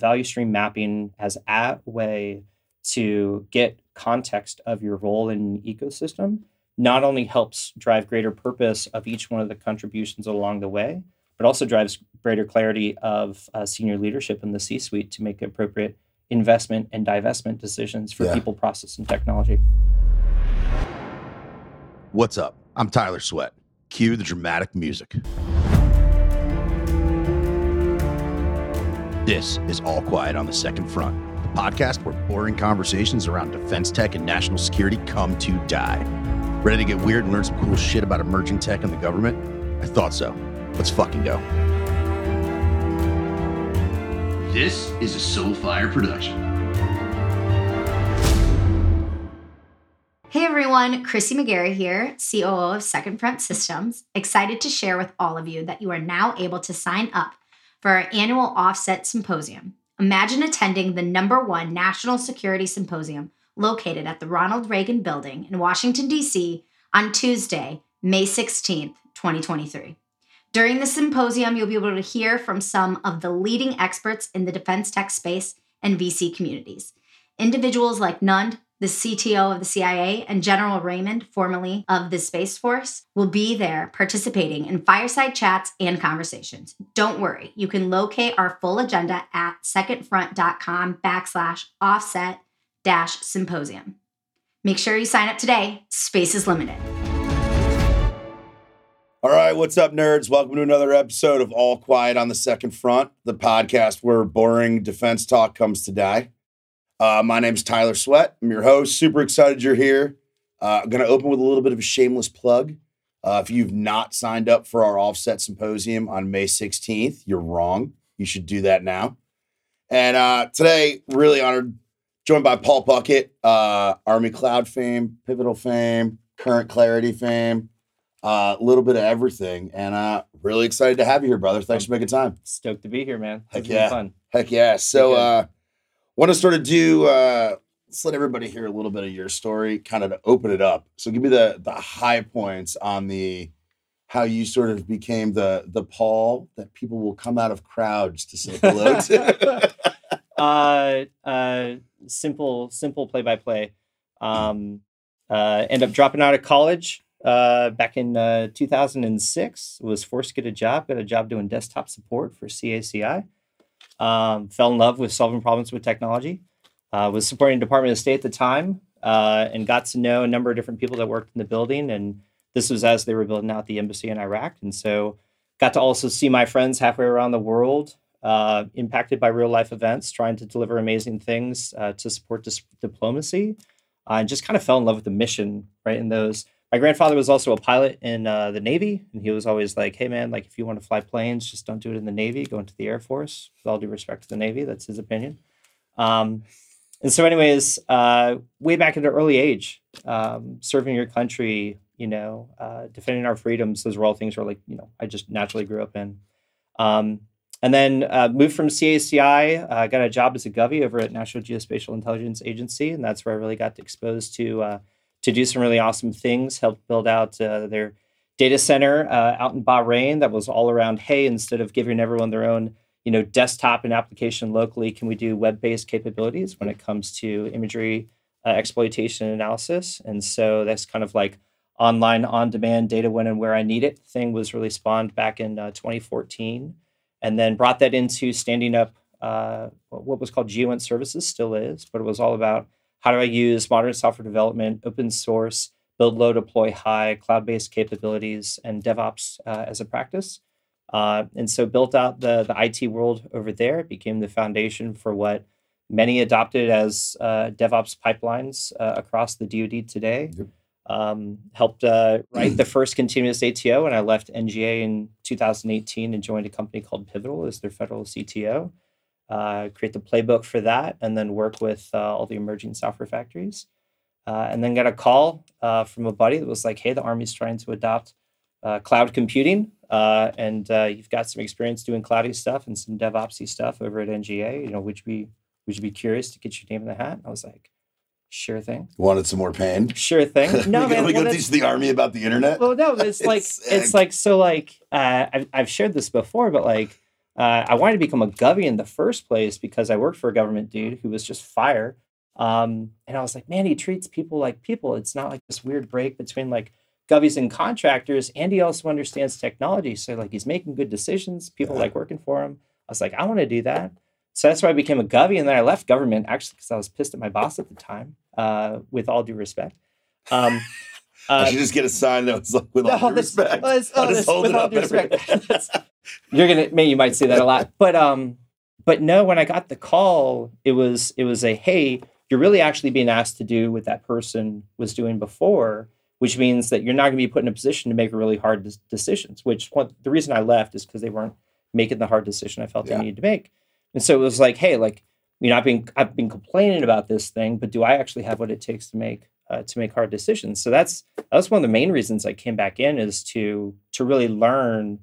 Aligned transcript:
Value 0.00 0.22
stream 0.22 0.52
mapping 0.52 1.12
as 1.18 1.36
a 1.48 1.78
way 1.84 2.44
to 2.84 3.46
get 3.50 3.80
context 3.94 4.60
of 4.64 4.80
your 4.80 4.96
role 4.96 5.28
in 5.28 5.38
an 5.40 5.62
ecosystem 5.66 6.38
not 6.76 7.02
only 7.02 7.24
helps 7.24 7.72
drive 7.76 8.08
greater 8.08 8.30
purpose 8.30 8.86
of 8.88 9.08
each 9.08 9.28
one 9.28 9.40
of 9.40 9.48
the 9.48 9.56
contributions 9.56 10.28
along 10.28 10.60
the 10.60 10.68
way, 10.68 11.02
but 11.36 11.44
also 11.46 11.66
drives 11.66 11.98
greater 12.22 12.44
clarity 12.44 12.96
of 12.98 13.50
uh, 13.54 13.66
senior 13.66 13.98
leadership 13.98 14.44
in 14.44 14.52
the 14.52 14.60
C 14.60 14.78
suite 14.78 15.10
to 15.10 15.24
make 15.24 15.42
appropriate 15.42 15.98
investment 16.30 16.88
and 16.92 17.04
divestment 17.04 17.58
decisions 17.58 18.12
for 18.12 18.24
Yeah. 18.24 18.34
people, 18.34 18.52
process, 18.52 18.98
and 18.98 19.08
technology. 19.08 19.58
What's 22.12 22.38
up? 22.38 22.54
I'm 22.76 22.88
Tyler 22.88 23.18
Sweatt. 23.18 23.50
Cue 23.90 24.14
the 24.14 24.22
dramatic 24.22 24.76
music. 24.76 25.16
This 29.28 29.58
is 29.68 29.80
All 29.80 30.00
Quiet 30.00 30.36
on 30.36 30.46
the 30.46 30.54
Second 30.54 30.88
Front, 30.88 31.14
the 31.42 31.48
podcast 31.50 32.02
where 32.02 32.14
boring 32.28 32.56
conversations 32.56 33.26
around 33.26 33.50
defense 33.50 33.90
tech 33.90 34.14
and 34.14 34.24
national 34.24 34.56
security 34.56 34.96
come 35.04 35.36
to 35.40 35.52
die. 35.66 36.02
Ready 36.62 36.82
to 36.82 36.94
get 36.94 37.04
weird 37.04 37.24
and 37.24 37.32
learn 37.34 37.44
some 37.44 37.62
cool 37.62 37.76
shit 37.76 38.02
about 38.02 38.20
emerging 38.20 38.58
tech 38.58 38.84
and 38.84 38.90
the 38.90 38.96
government? 38.96 39.36
I 39.84 39.86
thought 39.86 40.14
so. 40.14 40.34
Let's 40.76 40.88
fucking 40.88 41.24
go. 41.24 41.36
This 44.54 44.92
is 44.92 45.14
a 45.14 45.18
Soulfire 45.18 45.92
production. 45.92 46.48
Hey 50.30 50.46
everyone, 50.46 51.04
Chrissy 51.04 51.34
McGarry 51.34 51.74
here, 51.74 52.16
COO 52.18 52.76
of 52.76 52.82
Second 52.82 53.18
Front 53.18 53.42
Systems. 53.42 54.04
Excited 54.14 54.62
to 54.62 54.70
share 54.70 54.96
with 54.96 55.12
all 55.18 55.36
of 55.36 55.46
you 55.46 55.66
that 55.66 55.82
you 55.82 55.90
are 55.90 55.98
now 55.98 56.34
able 56.38 56.60
to 56.60 56.72
sign 56.72 57.10
up 57.12 57.34
for 57.80 57.90
our 57.90 58.08
annual 58.12 58.52
Offset 58.56 59.06
Symposium. 59.06 59.74
Imagine 59.98 60.42
attending 60.42 60.94
the 60.94 61.02
number 61.02 61.42
one 61.42 61.72
national 61.72 62.18
security 62.18 62.66
symposium 62.66 63.32
located 63.56 64.06
at 64.06 64.20
the 64.20 64.26
Ronald 64.26 64.70
Reagan 64.70 65.02
Building 65.02 65.46
in 65.50 65.58
Washington, 65.58 66.08
D.C. 66.08 66.64
on 66.94 67.12
Tuesday, 67.12 67.82
May 68.02 68.24
16th, 68.24 68.94
2023. 69.14 69.96
During 70.52 70.80
the 70.80 70.86
symposium, 70.86 71.56
you'll 71.56 71.66
be 71.66 71.74
able 71.74 71.94
to 71.94 72.00
hear 72.00 72.38
from 72.38 72.60
some 72.60 73.00
of 73.04 73.20
the 73.20 73.30
leading 73.30 73.78
experts 73.78 74.30
in 74.32 74.44
the 74.44 74.52
defense 74.52 74.90
tech 74.90 75.10
space 75.10 75.56
and 75.82 75.98
VC 75.98 76.34
communities. 76.34 76.94
Individuals 77.38 78.00
like 78.00 78.20
Nund, 78.20 78.58
the 78.80 78.86
CTO 78.86 79.52
of 79.52 79.58
the 79.58 79.64
CIA, 79.64 80.24
and 80.28 80.42
General 80.42 80.80
Raymond, 80.80 81.26
formerly 81.32 81.84
of 81.88 82.10
the 82.10 82.18
Space 82.18 82.56
Force, 82.56 83.06
will 83.14 83.26
be 83.26 83.56
there 83.56 83.90
participating 83.92 84.66
in 84.66 84.82
fireside 84.82 85.34
chats 85.34 85.72
and 85.80 86.00
conversations. 86.00 86.76
Don't 86.94 87.20
worry, 87.20 87.52
you 87.56 87.66
can 87.66 87.90
locate 87.90 88.34
our 88.38 88.58
full 88.60 88.78
agenda 88.78 89.24
at 89.34 89.56
secondfront.com 89.64 90.98
backslash 91.04 91.64
offset 91.80 92.40
dash 92.84 93.18
symposium. 93.20 93.96
Make 94.62 94.78
sure 94.78 94.96
you 94.96 95.04
sign 95.04 95.28
up 95.28 95.38
today. 95.38 95.84
Space 95.88 96.34
is 96.34 96.46
limited. 96.46 96.76
All 99.20 99.30
right, 99.30 99.56
what's 99.56 99.76
up, 99.76 99.92
nerds? 99.92 100.30
Welcome 100.30 100.54
to 100.54 100.62
another 100.62 100.92
episode 100.92 101.40
of 101.40 101.50
All 101.50 101.78
Quiet 101.78 102.16
on 102.16 102.28
the 102.28 102.36
Second 102.36 102.70
Front, 102.70 103.10
the 103.24 103.34
podcast 103.34 103.98
where 104.00 104.22
boring 104.22 104.84
defense 104.84 105.26
talk 105.26 105.56
comes 105.56 105.82
to 105.84 105.92
die. 105.92 106.30
Uh, 107.00 107.22
my 107.24 107.38
is 107.40 107.62
Tyler 107.62 107.94
Sweatt. 107.94 108.36
I'm 108.42 108.50
your 108.50 108.62
host. 108.62 108.98
Super 108.98 109.20
excited 109.20 109.62
you're 109.62 109.76
here. 109.76 110.16
Uh, 110.60 110.80
I'm 110.82 110.88
going 110.88 111.02
to 111.02 111.08
open 111.08 111.30
with 111.30 111.38
a 111.38 111.42
little 111.44 111.62
bit 111.62 111.72
of 111.72 111.78
a 111.78 111.82
shameless 111.82 112.28
plug. 112.28 112.74
Uh, 113.22 113.40
if 113.42 113.50
you've 113.50 113.72
not 113.72 114.14
signed 114.14 114.48
up 114.48 114.66
for 114.66 114.84
our 114.84 114.98
Offset 114.98 115.40
Symposium 115.40 116.08
on 116.08 116.30
May 116.30 116.46
16th, 116.46 117.22
you're 117.24 117.40
wrong. 117.40 117.92
You 118.16 118.26
should 118.26 118.46
do 118.46 118.62
that 118.62 118.82
now. 118.82 119.16
And 119.90 120.16
uh, 120.16 120.48
today, 120.52 121.02
really 121.08 121.40
honored, 121.40 121.78
joined 122.26 122.44
by 122.44 122.56
Paul 122.56 122.84
Puckett, 122.84 123.30
uh, 123.44 123.94
Army 124.04 124.30
Cloud 124.30 124.66
fame, 124.66 125.18
Pivotal 125.26 125.54
fame, 125.54 126.18
Current 126.36 126.68
Clarity 126.68 127.12
fame 127.12 127.70
a 128.22 128.56
little 128.60 128.82
bit 128.82 128.96
of 128.96 129.02
everything. 129.02 129.70
And 129.72 129.94
uh 129.94 130.24
really 130.42 130.66
excited 130.66 130.98
to 130.98 131.04
have 131.04 131.22
you 131.22 131.28
here, 131.28 131.38
brother. 131.38 131.62
Thanks 131.62 131.86
for 131.86 131.92
making 131.92 132.08
time. 132.08 132.36
Stoked 132.44 132.82
to 132.82 132.88
be 132.88 133.04
here, 133.04 133.18
man. 133.18 133.44
Heck 133.48 133.68
yeah. 133.68 133.88
fun. 133.88 134.12
Heck 134.30 134.50
yeah. 134.50 134.76
So 134.76 135.14
uh 135.14 135.46
want 136.18 136.30
to 136.30 136.34
sort 136.34 136.52
of 136.52 136.64
do 136.64 137.06
uh 137.06 137.54
let's 137.86 138.04
let 138.04 138.12
everybody 138.12 138.48
hear 138.48 138.66
a 138.66 138.70
little 138.70 138.90
bit 138.90 139.04
of 139.04 139.10
your 139.10 139.28
story, 139.28 139.78
kind 139.78 140.02
of 140.02 140.10
to 140.10 140.20
open 140.24 140.50
it 140.50 140.60
up. 140.60 140.86
So 140.96 141.10
give 141.10 141.22
me 141.22 141.28
the 141.28 141.56
the 141.58 141.72
high 141.72 142.22
points 142.22 142.76
on 142.76 143.06
the 143.06 143.50
how 144.08 144.24
you 144.24 144.44
sort 144.44 144.70
of 144.70 144.88
became 144.88 145.32
the 145.32 145.64
the 145.68 145.84
Paul 145.84 146.48
that 146.56 146.74
people 146.74 146.98
will 146.98 147.14
come 147.14 147.38
out 147.38 147.52
of 147.52 147.62
crowds 147.62 148.26
to 148.26 148.36
say 148.36 148.58
hello 148.58 149.00
to. 149.00 149.72
uh, 150.36 151.04
uh, 151.24 151.74
simple, 152.08 152.70
simple 152.70 153.06
play 153.06 153.22
by 153.22 153.36
play. 153.36 153.72
Um, 154.20 154.80
uh, 155.30 155.66
end 155.70 155.84
up 155.84 155.92
dropping 155.92 156.20
out 156.20 156.34
of 156.34 156.42
college 156.42 157.04
uh, 157.24 157.70
back 157.70 157.96
in 157.96 158.16
uh, 158.16 158.48
2006. 158.52 159.78
Was 159.82 160.02
forced 160.02 160.30
to 160.30 160.34
get 160.34 160.46
a 160.46 160.52
job. 160.52 160.88
Got 160.88 160.98
a 160.98 161.04
job 161.04 161.28
doing 161.28 161.46
desktop 161.46 161.88
support 161.88 162.34
for 162.34 162.46
CACI. 162.46 163.28
Um, 163.98 164.48
fell 164.48 164.72
in 164.72 164.78
love 164.78 164.98
with 164.98 165.12
solving 165.12 165.40
problems 165.40 165.72
with 165.72 165.82
technology. 165.82 166.42
Uh, 166.92 167.10
was 167.12 167.26
supporting 167.26 167.58
the 167.58 167.66
Department 167.66 167.92
of 167.92 167.98
State 167.98 168.14
at 168.14 168.22
the 168.22 168.30
time, 168.30 168.80
uh, 169.02 169.48
and 169.52 169.66
got 169.66 169.84
to 169.86 169.98
know 169.98 170.22
a 170.22 170.28
number 170.28 170.50
of 170.50 170.56
different 170.56 170.80
people 170.80 170.96
that 170.96 171.08
worked 171.08 171.30
in 171.34 171.38
the 171.38 171.44
building. 171.44 171.90
And 171.90 172.22
this 172.54 172.70
was 172.70 172.84
as 172.84 173.04
they 173.04 173.14
were 173.14 173.24
building 173.24 173.50
out 173.50 173.66
the 173.66 173.78
embassy 173.78 174.08
in 174.08 174.18
Iraq, 174.18 174.56
and 174.62 174.74
so 174.74 175.18
got 175.60 175.74
to 175.74 175.80
also 175.80 176.08
see 176.08 176.28
my 176.28 176.46
friends 176.46 176.78
halfway 176.78 177.04
around 177.04 177.32
the 177.32 177.38
world 177.38 177.96
uh, 178.22 178.64
impacted 178.74 179.20
by 179.20 179.28
real 179.28 179.48
life 179.48 179.72
events, 179.72 180.10
trying 180.10 180.36
to 180.36 180.46
deliver 180.46 180.78
amazing 180.78 181.20
things 181.20 181.74
uh, 181.76 181.92
to 181.92 182.10
support 182.10 182.42
dis- 182.44 182.62
diplomacy, 182.80 183.56
uh, 184.08 184.14
and 184.14 184.28
just 184.28 184.44
kind 184.44 184.56
of 184.56 184.62
fell 184.62 184.78
in 184.78 184.84
love 184.84 184.96
with 184.96 185.04
the 185.04 185.10
mission 185.10 185.68
right 185.84 185.98
in 185.98 186.08
those. 186.08 186.44
My 186.70 186.78
grandfather 186.78 187.16
was 187.16 187.30
also 187.30 187.52
a 187.52 187.56
pilot 187.56 187.98
in 188.02 188.26
uh, 188.26 188.50
the 188.50 188.60
Navy, 188.60 189.06
and 189.14 189.22
he 189.22 189.30
was 189.30 189.46
always 189.46 189.76
like, 189.76 189.96
"Hey, 189.96 190.08
man, 190.08 190.30
like 190.30 190.46
if 190.46 190.58
you 190.58 190.66
want 190.66 190.80
to 190.80 190.86
fly 190.86 191.00
planes, 191.00 191.50
just 191.50 191.66
don't 191.66 191.78
do 191.78 191.90
it 191.92 191.96
in 191.96 192.04
the 192.04 192.12
Navy. 192.12 192.44
Go 192.44 192.58
into 192.58 192.74
the 192.76 192.86
Air 192.88 193.00
Force." 193.00 193.50
With 193.56 193.70
all 193.70 193.78
due 193.78 193.88
respect 193.88 194.24
to 194.24 194.28
the 194.28 194.36
Navy, 194.36 194.64
that's 194.64 194.86
his 194.86 194.98
opinion. 194.98 195.38
Um, 195.96 196.42
and 197.00 197.12
so, 197.12 197.24
anyways, 197.24 197.78
uh, 197.88 198.36
way 198.60 198.76
back 198.76 198.96
at 198.96 199.04
an 199.04 199.10
early 199.10 199.36
age, 199.36 199.82
um, 200.04 200.58
serving 200.60 200.94
your 200.94 201.06
country, 201.06 201.78
you 201.96 202.06
know, 202.06 202.50
uh, 202.58 202.88
defending 202.92 203.24
our 203.24 203.36
freedoms, 203.36 203.82
those 203.82 203.96
were 203.96 204.04
all 204.04 204.14
things 204.14 204.36
where, 204.36 204.46
like, 204.46 204.60
you 204.66 204.76
know, 204.76 204.88
I 204.98 205.06
just 205.06 205.30
naturally 205.30 205.64
grew 205.64 205.82
up 205.82 205.96
in. 205.96 206.20
Um, 206.78 207.20
and 207.62 207.72
then 207.74 208.04
uh, 208.08 208.28
moved 208.32 208.54
from 208.54 208.68
CACI, 208.68 209.66
uh, 209.68 209.86
got 209.88 210.00
a 210.00 210.08
job 210.08 210.34
as 210.36 210.46
a 210.46 210.50
govy 210.50 210.84
over 210.84 211.00
at 211.00 211.12
National 211.12 211.42
Geospatial 211.42 211.94
Intelligence 211.94 212.42
Agency, 212.44 212.90
and 212.90 213.02
that's 213.02 213.24
where 213.24 213.34
I 213.34 213.38
really 213.38 213.56
got 213.56 213.78
exposed 213.78 214.34
to 214.36 214.62
uh, 214.62 214.78
to 215.22 215.32
do 215.32 215.44
some 215.44 215.62
really 215.62 215.78
awesome 215.78 216.12
things. 216.12 216.58
Helped 216.58 216.86
build 216.86 217.06
out 217.06 217.40
uh, 217.40 217.66
their 217.66 217.94
data 218.38 218.58
center 218.58 219.06
uh, 219.08 219.36
out 219.38 219.54
in 219.54 219.64
Bahrain 219.64 220.20
that 220.20 220.30
was 220.30 220.48
all 220.48 220.70
around. 220.70 221.00
Hey, 221.00 221.26
instead 221.26 221.60
of 221.60 221.72
giving 221.72 222.00
everyone 222.00 222.30
their 222.30 222.48
own, 222.48 222.76
you 223.04 223.12
know, 223.12 223.22
desktop 223.22 223.84
and 223.84 223.92
application 223.92 224.52
locally, 224.52 224.90
can 224.90 225.08
we 225.08 225.14
do 225.14 225.36
web-based 225.36 225.88
capabilities 225.88 226.58
when 226.58 226.68
it 226.68 226.78
comes 226.78 227.12
to 227.18 227.50
imagery 227.52 228.08
uh, 228.46 228.50
exploitation 228.50 229.26
and 229.26 229.34
analysis? 229.34 230.00
And 230.04 230.22
so 230.22 230.64
that's 230.64 230.86
kind 230.86 231.02
of 231.02 231.14
like 231.14 231.38
online 231.78 232.24
on-demand 232.24 232.88
data 232.88 233.10
when 233.10 233.26
and 233.26 233.38
where 233.38 233.54
I 233.54 233.62
need 233.62 233.84
it. 233.84 233.98
Thing 233.98 234.32
was 234.32 234.54
really 234.54 234.70
spawned 234.70 235.14
back 235.14 235.40
in 235.40 235.58
uh, 235.58 235.70
2014 235.72 236.74
and 237.20 237.38
then 237.38 237.56
brought 237.56 237.80
that 237.80 237.94
into 237.94 238.32
standing 238.32 238.74
up 238.74 238.96
uh, 239.20 239.68
what 239.90 240.20
was 240.20 240.30
called 240.30 240.48
GeoInt 240.48 240.80
Services, 240.80 241.26
still 241.26 241.54
is, 241.54 241.84
but 241.84 242.00
it 242.00 242.04
was 242.04 242.20
all 242.20 242.34
about 242.34 242.68
how 243.00 243.12
do 243.12 243.18
I 243.18 243.24
use 243.24 243.70
modern 243.70 243.94
software 243.94 244.24
development, 244.24 244.82
open 244.84 245.10
source, 245.10 245.72
build 245.98 246.16
low, 246.16 246.32
deploy 246.32 246.72
high, 246.72 247.16
cloud 247.16 247.44
based 247.44 247.70
capabilities, 247.72 248.58
and 248.64 248.82
DevOps 248.82 249.40
uh, 249.46 249.64
as 249.66 249.80
a 249.80 249.84
practice. 249.84 250.40
Uh, 250.92 251.24
and 251.36 251.50
so 251.50 251.66
built 251.66 251.94
out 251.94 252.20
the, 252.20 252.44
the 252.44 252.54
IT 252.56 252.88
world 252.88 253.28
over 253.34 253.52
there. 253.52 253.80
It 253.80 253.88
became 253.88 254.20
the 254.20 254.28
foundation 254.28 254.94
for 254.94 255.14
what 255.14 255.44
many 255.90 256.20
adopted 256.20 256.70
as 256.70 257.16
uh, 257.20 257.50
DevOps 257.54 257.96
pipelines 258.04 258.72
uh, 258.78 258.94
across 258.96 259.36
the 259.36 259.46
DoD 259.46 259.88
today. 259.88 260.30
Yep. 260.36 260.46
Um, 260.86 261.38
helped 261.52 261.84
uh, 261.84 262.20
write 262.32 262.56
the 262.56 262.64
first 262.64 262.96
continuous 262.96 263.42
ATO, 263.42 263.84
and 263.84 263.94
I 263.94 264.00
left 264.00 264.32
NGA 264.32 264.82
in 264.82 265.10
2018 265.22 266.14
and 266.14 266.22
joined 266.22 266.46
a 266.46 266.48
company 266.48 266.80
called 266.80 267.06
Pivotal 267.08 267.44
as 267.44 267.60
their 267.60 267.70
federal 267.70 268.04
CTO. 268.04 268.72
Uh, 269.28 269.68
create 269.74 269.92
the 269.92 270.00
playbook 270.00 270.44
for 270.44 270.60
that, 270.62 270.96
and 271.02 271.16
then 271.16 271.34
work 271.34 271.60
with 271.60 271.88
uh, 271.92 271.98
all 272.16 272.26
the 272.26 272.36
emerging 272.36 272.74
software 272.74 273.06
factories. 273.06 273.66
Uh, 274.26 274.48
and 274.50 274.62
then 274.62 274.74
got 274.74 274.86
a 274.86 274.92
call 274.92 275.44
uh, 275.62 275.84
from 275.84 276.06
a 276.06 276.12
buddy 276.12 276.38
that 276.38 276.46
was 276.46 276.64
like, 276.64 276.78
"Hey, 276.78 276.92
the 276.94 277.02
Army's 277.02 277.32
trying 277.32 277.58
to 277.58 277.72
adopt 277.72 278.14
uh, 278.62 278.78
cloud 278.80 279.12
computing, 279.14 279.72
uh, 279.90 280.32
and 280.38 280.70
uh, 280.70 280.84
you've 280.84 281.10
got 281.10 281.28
some 281.30 281.42
experience 281.42 281.82
doing 281.82 282.02
cloudy 282.02 282.32
stuff 282.32 282.66
and 282.66 282.76
some 282.78 282.98
DevOpsy 282.98 283.48
stuff 283.48 283.80
over 283.82 284.00
at 284.00 284.08
NGA. 284.08 284.62
You 284.64 284.70
know, 284.70 284.80
would 284.80 284.98
you 284.98 285.04
be 285.04 285.28
would 285.66 285.76
you 285.76 285.82
be 285.82 285.90
curious 285.90 286.30
to 286.32 286.38
get 286.38 286.60
your 286.62 286.66
name 286.70 286.88
in 286.88 286.88
the 286.88 287.02
hat?" 287.02 287.18
And 287.18 287.26
I 287.26 287.30
was 287.30 287.44
like, 287.44 287.70
"Sure 288.30 288.60
thing, 288.60 288.88
Wanted 288.98 289.26
some 289.26 289.38
more 289.38 289.52
pain. 289.52 289.88
sure 289.94 290.24
thing." 290.26 290.50
No, 290.70 290.86
we 290.86 290.94
man. 290.94 291.04
we 291.04 291.12
well, 291.12 291.22
go 291.22 291.24
that's- 291.24 291.36
teach 291.48 291.48
the 291.60 291.66
army 291.66 291.88
about 291.90 292.12
the 292.12 292.24
internet. 292.24 292.60
well, 292.60 292.74
no, 292.76 292.94
it's 292.94 293.22
like 293.32 293.38
It's 293.38 293.66
it's 293.70 293.94
like 293.94 294.12
so 294.12 294.36
like 294.38 294.78
uh, 294.92 295.26
I've 295.32 295.48
I've 295.52 295.68
shared 295.70 295.94
this 295.94 296.10
before, 296.10 296.50
but 296.50 296.64
like 296.64 297.00
uh, 297.38 297.64
I 297.68 297.76
wanted 297.76 297.92
to 297.92 297.98
become 297.98 298.20
a 298.20 298.26
govy 298.26 298.64
in 298.64 298.76
the 298.76 298.84
first 298.84 299.28
place 299.28 299.58
because 299.58 299.90
I 299.90 299.96
worked 299.96 300.18
for 300.18 300.28
a 300.28 300.34
government 300.34 300.70
dude 300.70 300.98
who 301.02 301.08
was 301.08 301.22
just 301.22 301.44
fire. 301.44 301.96
Um, 302.34 302.90
and 303.06 303.16
I 303.16 303.20
was 303.20 303.34
like, 303.34 303.48
man, 303.48 303.64
he 303.64 303.76
treats 303.76 304.08
people 304.08 304.38
like 304.38 304.60
people. 304.60 304.96
It's 304.96 305.14
not 305.14 305.30
like 305.30 305.40
this 305.46 305.64
weird 305.64 305.88
break 305.88 306.18
between 306.18 306.50
like 306.50 306.72
govies 307.08 307.36
and 307.36 307.48
contractors. 307.48 308.32
And 308.34 308.52
he 308.52 308.60
also 308.60 308.88
understands 308.88 309.38
technology. 309.38 309.94
So 309.94 310.14
like 310.14 310.32
he's 310.32 310.46
making 310.46 310.74
good 310.74 310.90
decisions. 310.90 311.48
People 311.48 311.76
like 311.76 311.94
working 311.94 312.18
for 312.18 312.42
him. 312.42 312.58
I 312.88 312.92
was 312.92 313.00
like, 313.00 313.14
I 313.14 313.24
want 313.24 313.38
to 313.38 313.46
do 313.46 313.62
that. 313.62 313.92
So 314.34 314.48
that's 314.48 314.62
why 314.62 314.70
I 314.70 314.72
became 314.72 314.98
a 314.98 315.04
govy. 315.04 315.38
And 315.38 315.48
then 315.48 315.56
I 315.56 315.60
left 315.60 315.86
government 315.86 316.26
actually 316.28 316.56
because 316.56 316.70
I 316.72 316.76
was 316.76 316.88
pissed 316.88 317.14
at 317.14 317.20
my 317.20 317.28
boss 317.28 317.58
at 317.60 317.68
the 317.68 317.74
time, 317.74 318.16
uh, 318.36 318.80
with 318.90 319.08
all 319.08 319.22
due 319.22 319.34
respect. 319.34 319.76
Um, 320.30 320.60
I 321.28 321.42
uh, 321.42 321.44
should 321.46 321.58
just 321.58 321.74
get 321.74 321.84
a 321.84 321.88
sign 321.88 322.26
that 322.26 322.38
was 322.38 322.54
like 322.54 322.66
with 322.72 322.86
all 322.86 323.10
due 323.10 323.14
this- 323.16 323.36
respect. 323.36 323.62
well, 323.62 323.72
it's- 323.72 323.92
I'll 323.94 324.04
oh, 324.04 324.08
just 324.08 324.20
this- 324.20 324.26
hold 324.26 324.42
with 324.42 324.52
it 324.52 324.56
all 324.56 324.64
up 324.64 324.70
due 324.70 324.80
respect. 324.80 325.70
you're 326.30 326.48
gonna 326.48 326.68
maybe 326.72 326.90
you 326.90 326.96
might 326.96 327.14
say 327.16 327.26
that 327.26 327.38
a 327.40 327.44
lot 327.44 327.70
but 327.78 327.94
um 327.96 328.36
but 328.84 329.00
no 329.02 329.24
when 329.24 329.38
i 329.38 329.44
got 329.44 329.68
the 329.68 329.76
call 329.76 330.50
it 330.64 330.72
was 330.72 331.12
it 331.16 331.24
was 331.24 331.44
a 331.44 331.54
hey 331.54 332.00
you're 332.30 332.40
really 332.40 332.60
actually 332.60 332.90
being 332.90 333.08
asked 333.08 333.38
to 333.38 333.44
do 333.44 333.72
what 333.72 333.84
that 333.84 334.06
person 334.06 334.62
was 334.76 334.94
doing 334.94 335.18
before 335.18 335.88
which 336.18 336.36
means 336.36 336.70
that 336.70 336.82
you're 336.82 336.94
not 336.94 337.04
going 337.04 337.12
to 337.12 337.16
be 337.18 337.28
put 337.28 337.42
in 337.42 337.48
a 337.48 337.52
position 337.52 337.90
to 337.90 337.94
make 337.94 338.12
really 338.12 338.36
hard 338.36 338.64
des- 338.64 338.72
decisions 338.90 339.44
which 339.44 339.68
one, 339.72 339.90
the 340.02 340.10
reason 340.10 340.32
i 340.32 340.40
left 340.40 340.74
is 340.74 340.84
because 340.86 341.00
they 341.02 341.10
weren't 341.10 341.34
making 341.74 341.98
the 341.98 342.06
hard 342.06 342.24
decision 342.24 342.62
i 342.62 342.66
felt 342.66 342.86
Yeah. 342.86 342.98
they 342.98 343.04
needed 343.04 343.16
to 343.16 343.22
make 343.22 343.50
and 343.94 344.02
so 344.02 344.14
it 344.16 344.18
was 344.22 344.40
like 344.40 344.56
hey 344.56 344.76
like 344.76 345.02
you 345.40 345.50
know 345.50 345.56
i've 345.56 345.64
been 345.64 345.88
i've 345.96 346.16
been 346.16 346.28
complaining 346.28 346.82
about 346.82 347.08
this 347.08 347.30
thing 347.30 347.56
but 347.58 347.70
do 347.70 347.82
i 347.82 347.92
actually 347.94 348.22
have 348.24 348.38
what 348.40 348.50
it 348.50 348.60
takes 348.60 348.90
to 348.90 348.96
make 348.96 349.28
uh, 349.50 349.62
to 349.62 349.78
make 349.78 349.94
hard 349.94 350.10
decisions 350.10 350.62
so 350.62 350.68
that's 350.70 351.04
that's 351.32 351.50
one 351.50 351.58
of 351.58 351.62
the 351.62 351.72
main 351.72 351.90
reasons 351.90 352.26
i 352.26 352.32
came 352.34 352.54
back 352.56 352.78
in 352.78 352.98
is 352.98 353.22
to 353.24 353.74
to 353.92 354.04
really 354.04 354.28
learn 354.28 354.98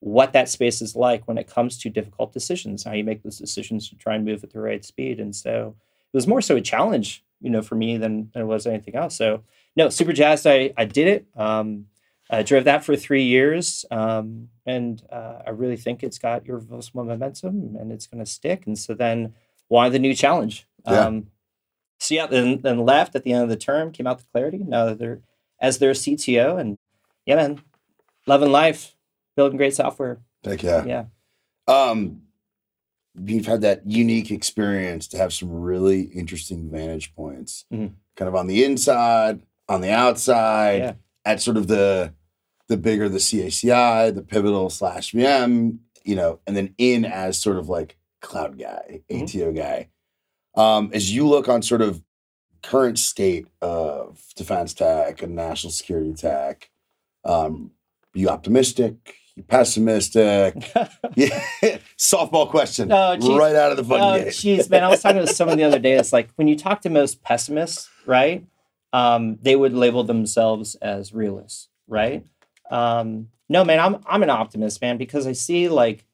what 0.00 0.32
that 0.32 0.48
space 0.48 0.80
is 0.80 0.94
like 0.94 1.26
when 1.26 1.38
it 1.38 1.48
comes 1.48 1.78
to 1.78 1.90
difficult 1.90 2.32
decisions, 2.32 2.84
how 2.84 2.92
you 2.92 3.04
make 3.04 3.22
those 3.22 3.38
decisions 3.38 3.88
to 3.88 3.96
try 3.96 4.14
and 4.14 4.24
move 4.24 4.44
at 4.44 4.50
the 4.50 4.60
right 4.60 4.84
speed. 4.84 5.18
And 5.18 5.34
so 5.34 5.74
it 6.12 6.16
was 6.16 6.26
more 6.26 6.40
so 6.40 6.56
a 6.56 6.60
challenge, 6.60 7.24
you 7.40 7.50
know, 7.50 7.62
for 7.62 7.74
me 7.74 7.96
than, 7.96 8.30
than 8.32 8.42
it 8.42 8.46
was 8.46 8.66
anything 8.66 8.94
else. 8.94 9.16
So 9.16 9.42
no, 9.76 9.88
super 9.88 10.12
jazzed. 10.12 10.46
I, 10.46 10.72
I 10.76 10.84
did 10.84 11.08
it. 11.08 11.26
Um, 11.36 11.86
I 12.30 12.42
drove 12.42 12.64
that 12.64 12.84
for 12.84 12.94
three 12.94 13.24
years. 13.24 13.84
Um, 13.90 14.48
and 14.66 15.02
uh, 15.10 15.42
I 15.46 15.50
really 15.50 15.76
think 15.76 16.02
it's 16.02 16.18
got 16.18 16.46
irreversible 16.46 17.04
momentum 17.04 17.76
and 17.78 17.90
it's 17.90 18.06
going 18.06 18.24
to 18.24 18.30
stick. 18.30 18.66
And 18.66 18.78
so 18.78 18.94
then 18.94 19.34
wanted 19.68 19.94
the 19.94 19.98
new 19.98 20.14
challenge. 20.14 20.66
Yeah. 20.86 21.06
Um, 21.06 21.26
so 21.98 22.14
yeah, 22.14 22.26
then, 22.26 22.60
then 22.60 22.78
left 22.78 23.16
at 23.16 23.24
the 23.24 23.32
end 23.32 23.42
of 23.42 23.48
the 23.48 23.56
term, 23.56 23.90
came 23.90 24.06
out 24.06 24.18
to 24.18 24.24
Clarity. 24.32 24.58
Now 24.58 24.86
that 24.86 24.98
they're 24.98 25.20
as 25.60 25.78
their 25.78 25.92
CTO 25.92 26.60
and 26.60 26.78
yeah, 27.26 27.36
man, 27.36 27.62
loving 28.26 28.52
life, 28.52 28.94
building 29.38 29.56
great 29.56 29.72
software. 29.74 30.18
Heck 30.44 30.64
yeah. 30.64 30.84
Yeah. 30.84 31.04
Um, 31.68 32.22
you've 33.14 33.46
had 33.46 33.60
that 33.60 33.82
unique 33.86 34.32
experience 34.32 35.06
to 35.08 35.16
have 35.16 35.32
some 35.32 35.50
really 35.52 36.02
interesting 36.02 36.68
vantage 36.70 37.14
points, 37.14 37.64
Mhm. 37.72 37.92
kind 38.16 38.28
of 38.28 38.34
on 38.34 38.48
the 38.48 38.64
inside, 38.64 39.42
on 39.68 39.80
the 39.80 39.92
outside, 39.92 40.78
Yeah. 40.80 40.92
at 41.24 41.40
sort 41.40 41.56
of 41.56 41.68
the 41.68 42.12
the 42.66 42.76
bigger 42.76 43.08
the 43.08 43.16
CACI, 43.18 44.10
the 44.14 44.20
pivotal 44.22 44.68
slash 44.68 45.12
VM, 45.14 45.78
you 46.04 46.14
know, 46.14 46.38
and 46.46 46.54
then 46.54 46.74
in 46.76 47.06
as 47.06 47.38
sort 47.38 47.56
of 47.56 47.66
like 47.70 47.96
cloud 48.20 48.58
guy, 48.58 49.00
Mhm. 49.08 49.22
ATO 49.22 49.52
guy. 49.52 49.88
Um, 50.54 50.90
as 50.92 51.10
you 51.14 51.26
look 51.26 51.48
on 51.48 51.62
sort 51.62 51.80
of 51.80 52.02
current 52.62 52.98
state 52.98 53.46
of 53.62 54.22
defense 54.36 54.74
tech 54.74 55.22
and 55.22 55.34
national 55.34 55.70
security 55.70 56.12
tech, 56.12 56.70
um, 57.24 57.70
are 58.14 58.18
you 58.18 58.28
optimistic? 58.28 59.14
You 59.38 59.44
pessimistic? 59.44 60.54
Yeah, 61.14 61.28
softball 61.96 62.50
question. 62.50 62.90
Oh, 62.92 63.16
geez. 63.16 63.38
right 63.38 63.54
out 63.54 63.70
of 63.70 63.76
the 63.76 63.84
fucking 63.84 64.02
Oh, 64.04 64.24
gate. 64.24 64.32
jeez, 64.32 64.68
man. 64.68 64.82
I 64.84 64.88
was 64.88 65.00
talking 65.00 65.24
to 65.24 65.32
someone 65.32 65.56
the 65.56 65.64
other 65.64 65.78
day. 65.78 65.92
It's 65.92 66.12
like 66.12 66.30
when 66.36 66.48
you 66.48 66.56
talk 66.56 66.80
to 66.82 66.90
most 66.90 67.22
pessimists, 67.22 67.88
right? 68.04 68.44
Um, 68.92 69.38
they 69.42 69.54
would 69.54 69.74
label 69.74 70.02
themselves 70.04 70.74
as 70.76 71.12
realists, 71.12 71.68
right? 71.86 72.26
Um, 72.70 73.28
no, 73.48 73.64
man, 73.64 73.78
I'm 73.80 74.02
I'm 74.06 74.22
an 74.24 74.30
optimist, 74.30 74.80
man, 74.82 74.96
because 74.98 75.26
I 75.26 75.32
see 75.32 75.68
like 75.68 76.04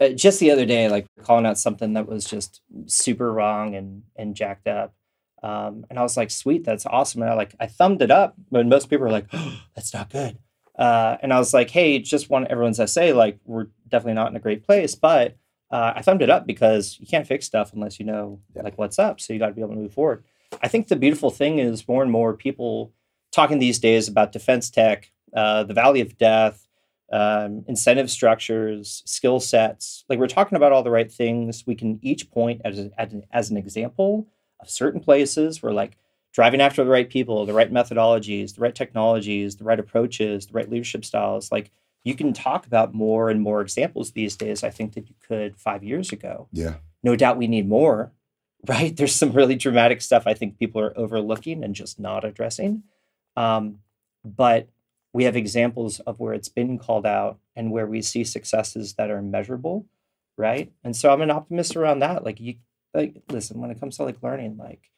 uh, 0.00 0.10
just 0.10 0.38
the 0.38 0.50
other 0.52 0.64
day, 0.64 0.88
like 0.88 1.06
calling 1.22 1.44
out 1.46 1.58
something 1.58 1.94
that 1.94 2.06
was 2.08 2.24
just 2.24 2.60
super 2.86 3.32
wrong 3.32 3.74
and 3.74 4.04
and 4.16 4.34
jacked 4.36 4.68
up. 4.68 4.94
Um, 5.42 5.84
and 5.90 5.98
I 5.98 6.02
was 6.02 6.16
like, 6.16 6.30
sweet, 6.30 6.64
that's 6.64 6.86
awesome. 6.86 7.22
And 7.22 7.30
I 7.30 7.34
like 7.34 7.54
I 7.60 7.66
thumbed 7.66 8.02
it 8.02 8.10
up 8.12 8.34
but 8.50 8.66
most 8.66 8.90
people 8.90 9.06
are 9.06 9.10
like, 9.10 9.26
oh, 9.32 9.60
that's 9.74 9.92
not 9.92 10.10
good. 10.10 10.38
Uh, 10.78 11.16
and 11.22 11.32
I 11.32 11.38
was 11.38 11.52
like, 11.52 11.70
hey, 11.70 11.98
just 11.98 12.30
want 12.30 12.46
everyone's 12.48 12.78
essay, 12.78 13.12
like 13.12 13.38
we're 13.44 13.66
definitely 13.88 14.14
not 14.14 14.30
in 14.30 14.36
a 14.36 14.40
great 14.40 14.64
place, 14.64 14.94
but 14.94 15.36
uh, 15.70 15.92
I 15.96 16.02
thumbed 16.02 16.22
it 16.22 16.30
up 16.30 16.46
because 16.46 16.96
you 17.00 17.06
can't 17.06 17.26
fix 17.26 17.44
stuff 17.46 17.72
unless 17.74 17.98
you 17.98 18.06
know 18.06 18.40
Yeah. 18.54 18.62
like 18.62 18.78
what's 18.78 18.98
up. 18.98 19.20
So 19.20 19.32
you 19.32 19.38
got 19.38 19.48
to 19.48 19.52
be 19.54 19.60
able 19.60 19.74
to 19.74 19.80
move 19.80 19.92
forward. 19.92 20.24
I 20.62 20.68
think 20.68 20.88
the 20.88 20.96
beautiful 20.96 21.30
thing 21.30 21.58
is 21.58 21.86
more 21.88 22.02
and 22.02 22.10
more 22.12 22.32
people 22.32 22.92
talking 23.32 23.58
these 23.58 23.78
days 23.78 24.08
about 24.08 24.32
defense 24.32 24.70
tech, 24.70 25.10
uh, 25.34 25.64
the 25.64 25.74
valley 25.74 26.00
of 26.00 26.16
death, 26.16 26.66
um, 27.12 27.64
incentive 27.68 28.10
structures, 28.10 29.02
skill 29.04 29.40
sets. 29.40 30.04
Like 30.08 30.18
we're 30.18 30.26
talking 30.28 30.56
about 30.56 30.72
all 30.72 30.82
the 30.82 30.90
right 30.90 31.10
things. 31.10 31.64
We 31.66 31.74
can 31.74 31.98
each 32.02 32.30
point 32.30 32.62
as, 32.64 32.78
a, 32.78 32.90
as, 32.96 33.12
an, 33.12 33.24
as 33.32 33.50
an 33.50 33.56
example 33.56 34.28
of 34.60 34.70
certain 34.70 35.00
places 35.00 35.62
where 35.62 35.72
like 35.72 35.96
driving 36.38 36.60
after 36.60 36.84
the 36.84 36.90
right 36.90 37.10
people, 37.10 37.46
the 37.46 37.52
right 37.52 37.72
methodologies, 37.72 38.54
the 38.54 38.60
right 38.60 38.76
technologies, 38.76 39.56
the 39.56 39.64
right 39.64 39.80
approaches, 39.80 40.46
the 40.46 40.52
right 40.52 40.70
leadership 40.70 41.04
styles. 41.04 41.50
Like 41.50 41.72
you 42.04 42.14
can 42.14 42.32
talk 42.32 42.64
about 42.64 42.94
more 42.94 43.28
and 43.28 43.42
more 43.42 43.60
examples 43.60 44.12
these 44.12 44.36
days, 44.36 44.62
I 44.62 44.70
think, 44.70 44.92
that 44.92 45.08
you 45.08 45.16
could 45.18 45.56
five 45.56 45.82
years 45.82 46.12
ago. 46.12 46.46
Yeah. 46.52 46.74
No 47.02 47.16
doubt 47.16 47.38
we 47.38 47.48
need 47.48 47.68
more, 47.68 48.12
right? 48.68 48.96
There's 48.96 49.16
some 49.16 49.32
really 49.32 49.56
dramatic 49.56 50.00
stuff 50.00 50.28
I 50.28 50.34
think 50.34 50.60
people 50.60 50.80
are 50.80 50.96
overlooking 50.96 51.64
and 51.64 51.74
just 51.74 51.98
not 51.98 52.24
addressing. 52.24 52.84
Um, 53.36 53.80
but 54.24 54.68
we 55.12 55.24
have 55.24 55.34
examples 55.34 55.98
of 55.98 56.20
where 56.20 56.34
it's 56.34 56.48
been 56.48 56.78
called 56.78 57.04
out 57.04 57.40
and 57.56 57.72
where 57.72 57.88
we 57.88 58.00
see 58.00 58.22
successes 58.22 58.94
that 58.94 59.10
are 59.10 59.22
measurable, 59.22 59.86
right? 60.36 60.70
And 60.84 60.94
so 60.94 61.12
I'm 61.12 61.22
an 61.22 61.32
optimist 61.32 61.74
around 61.74 61.98
that. 61.98 62.22
Like 62.22 62.38
you, 62.38 62.54
like 62.94 63.22
listen, 63.28 63.60
when 63.60 63.72
it 63.72 63.80
comes 63.80 63.96
to 63.96 64.04
like 64.04 64.22
learning, 64.22 64.56
like 64.56 64.88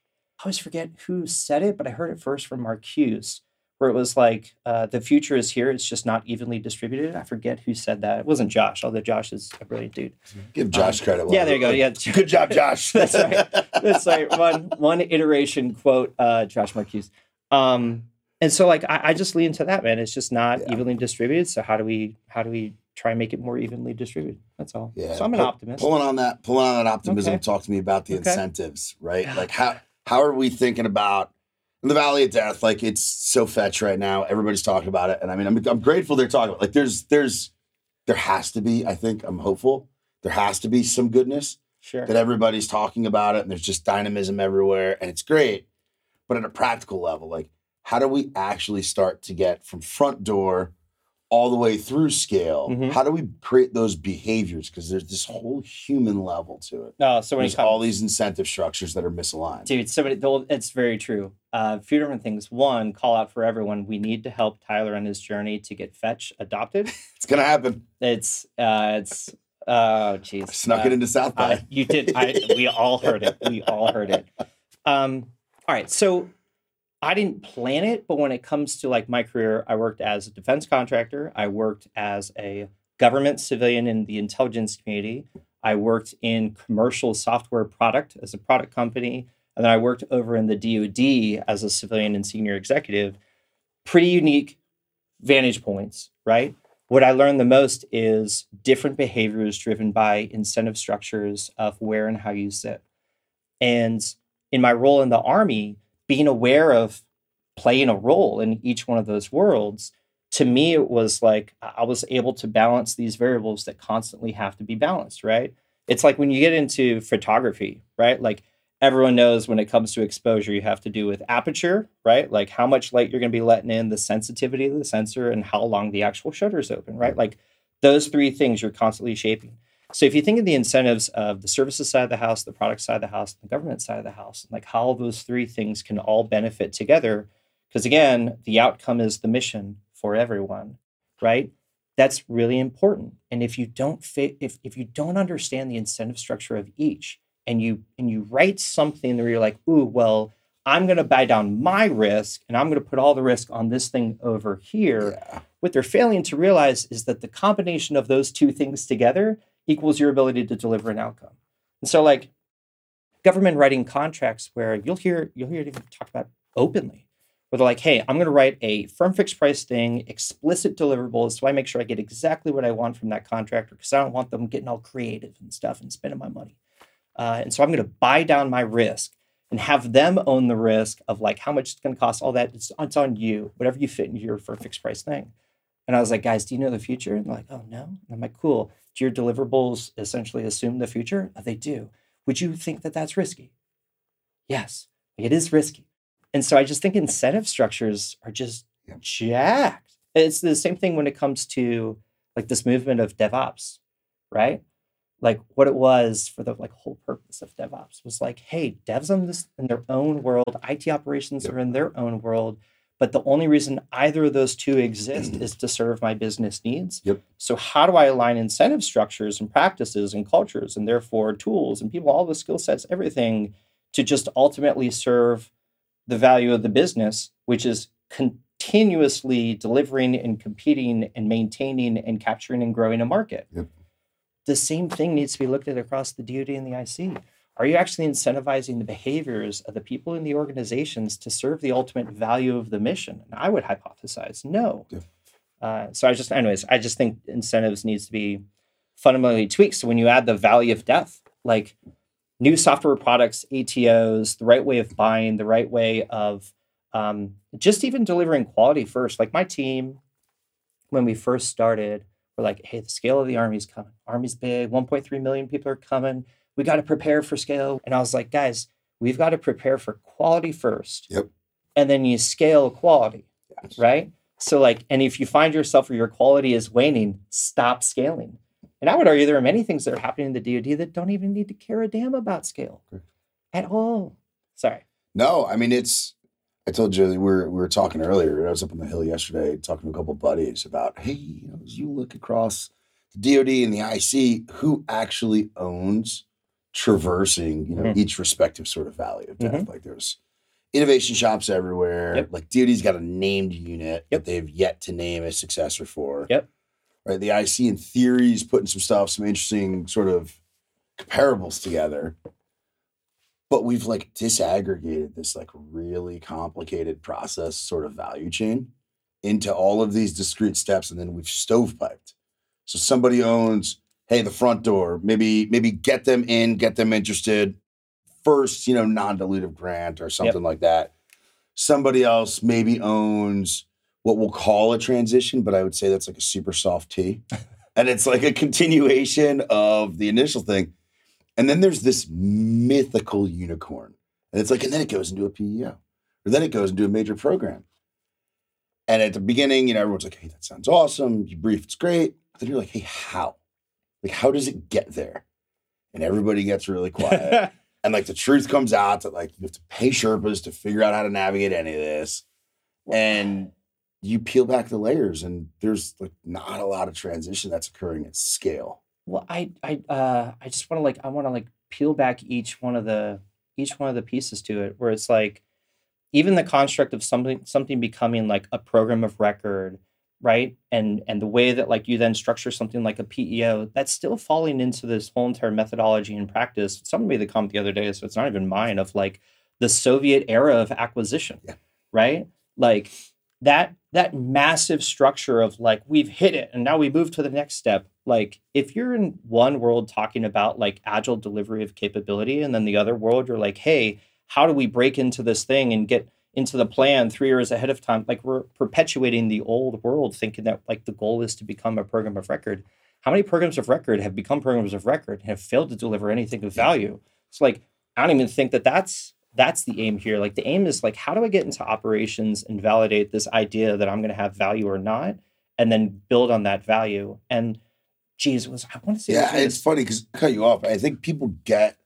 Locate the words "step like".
397.54-398.40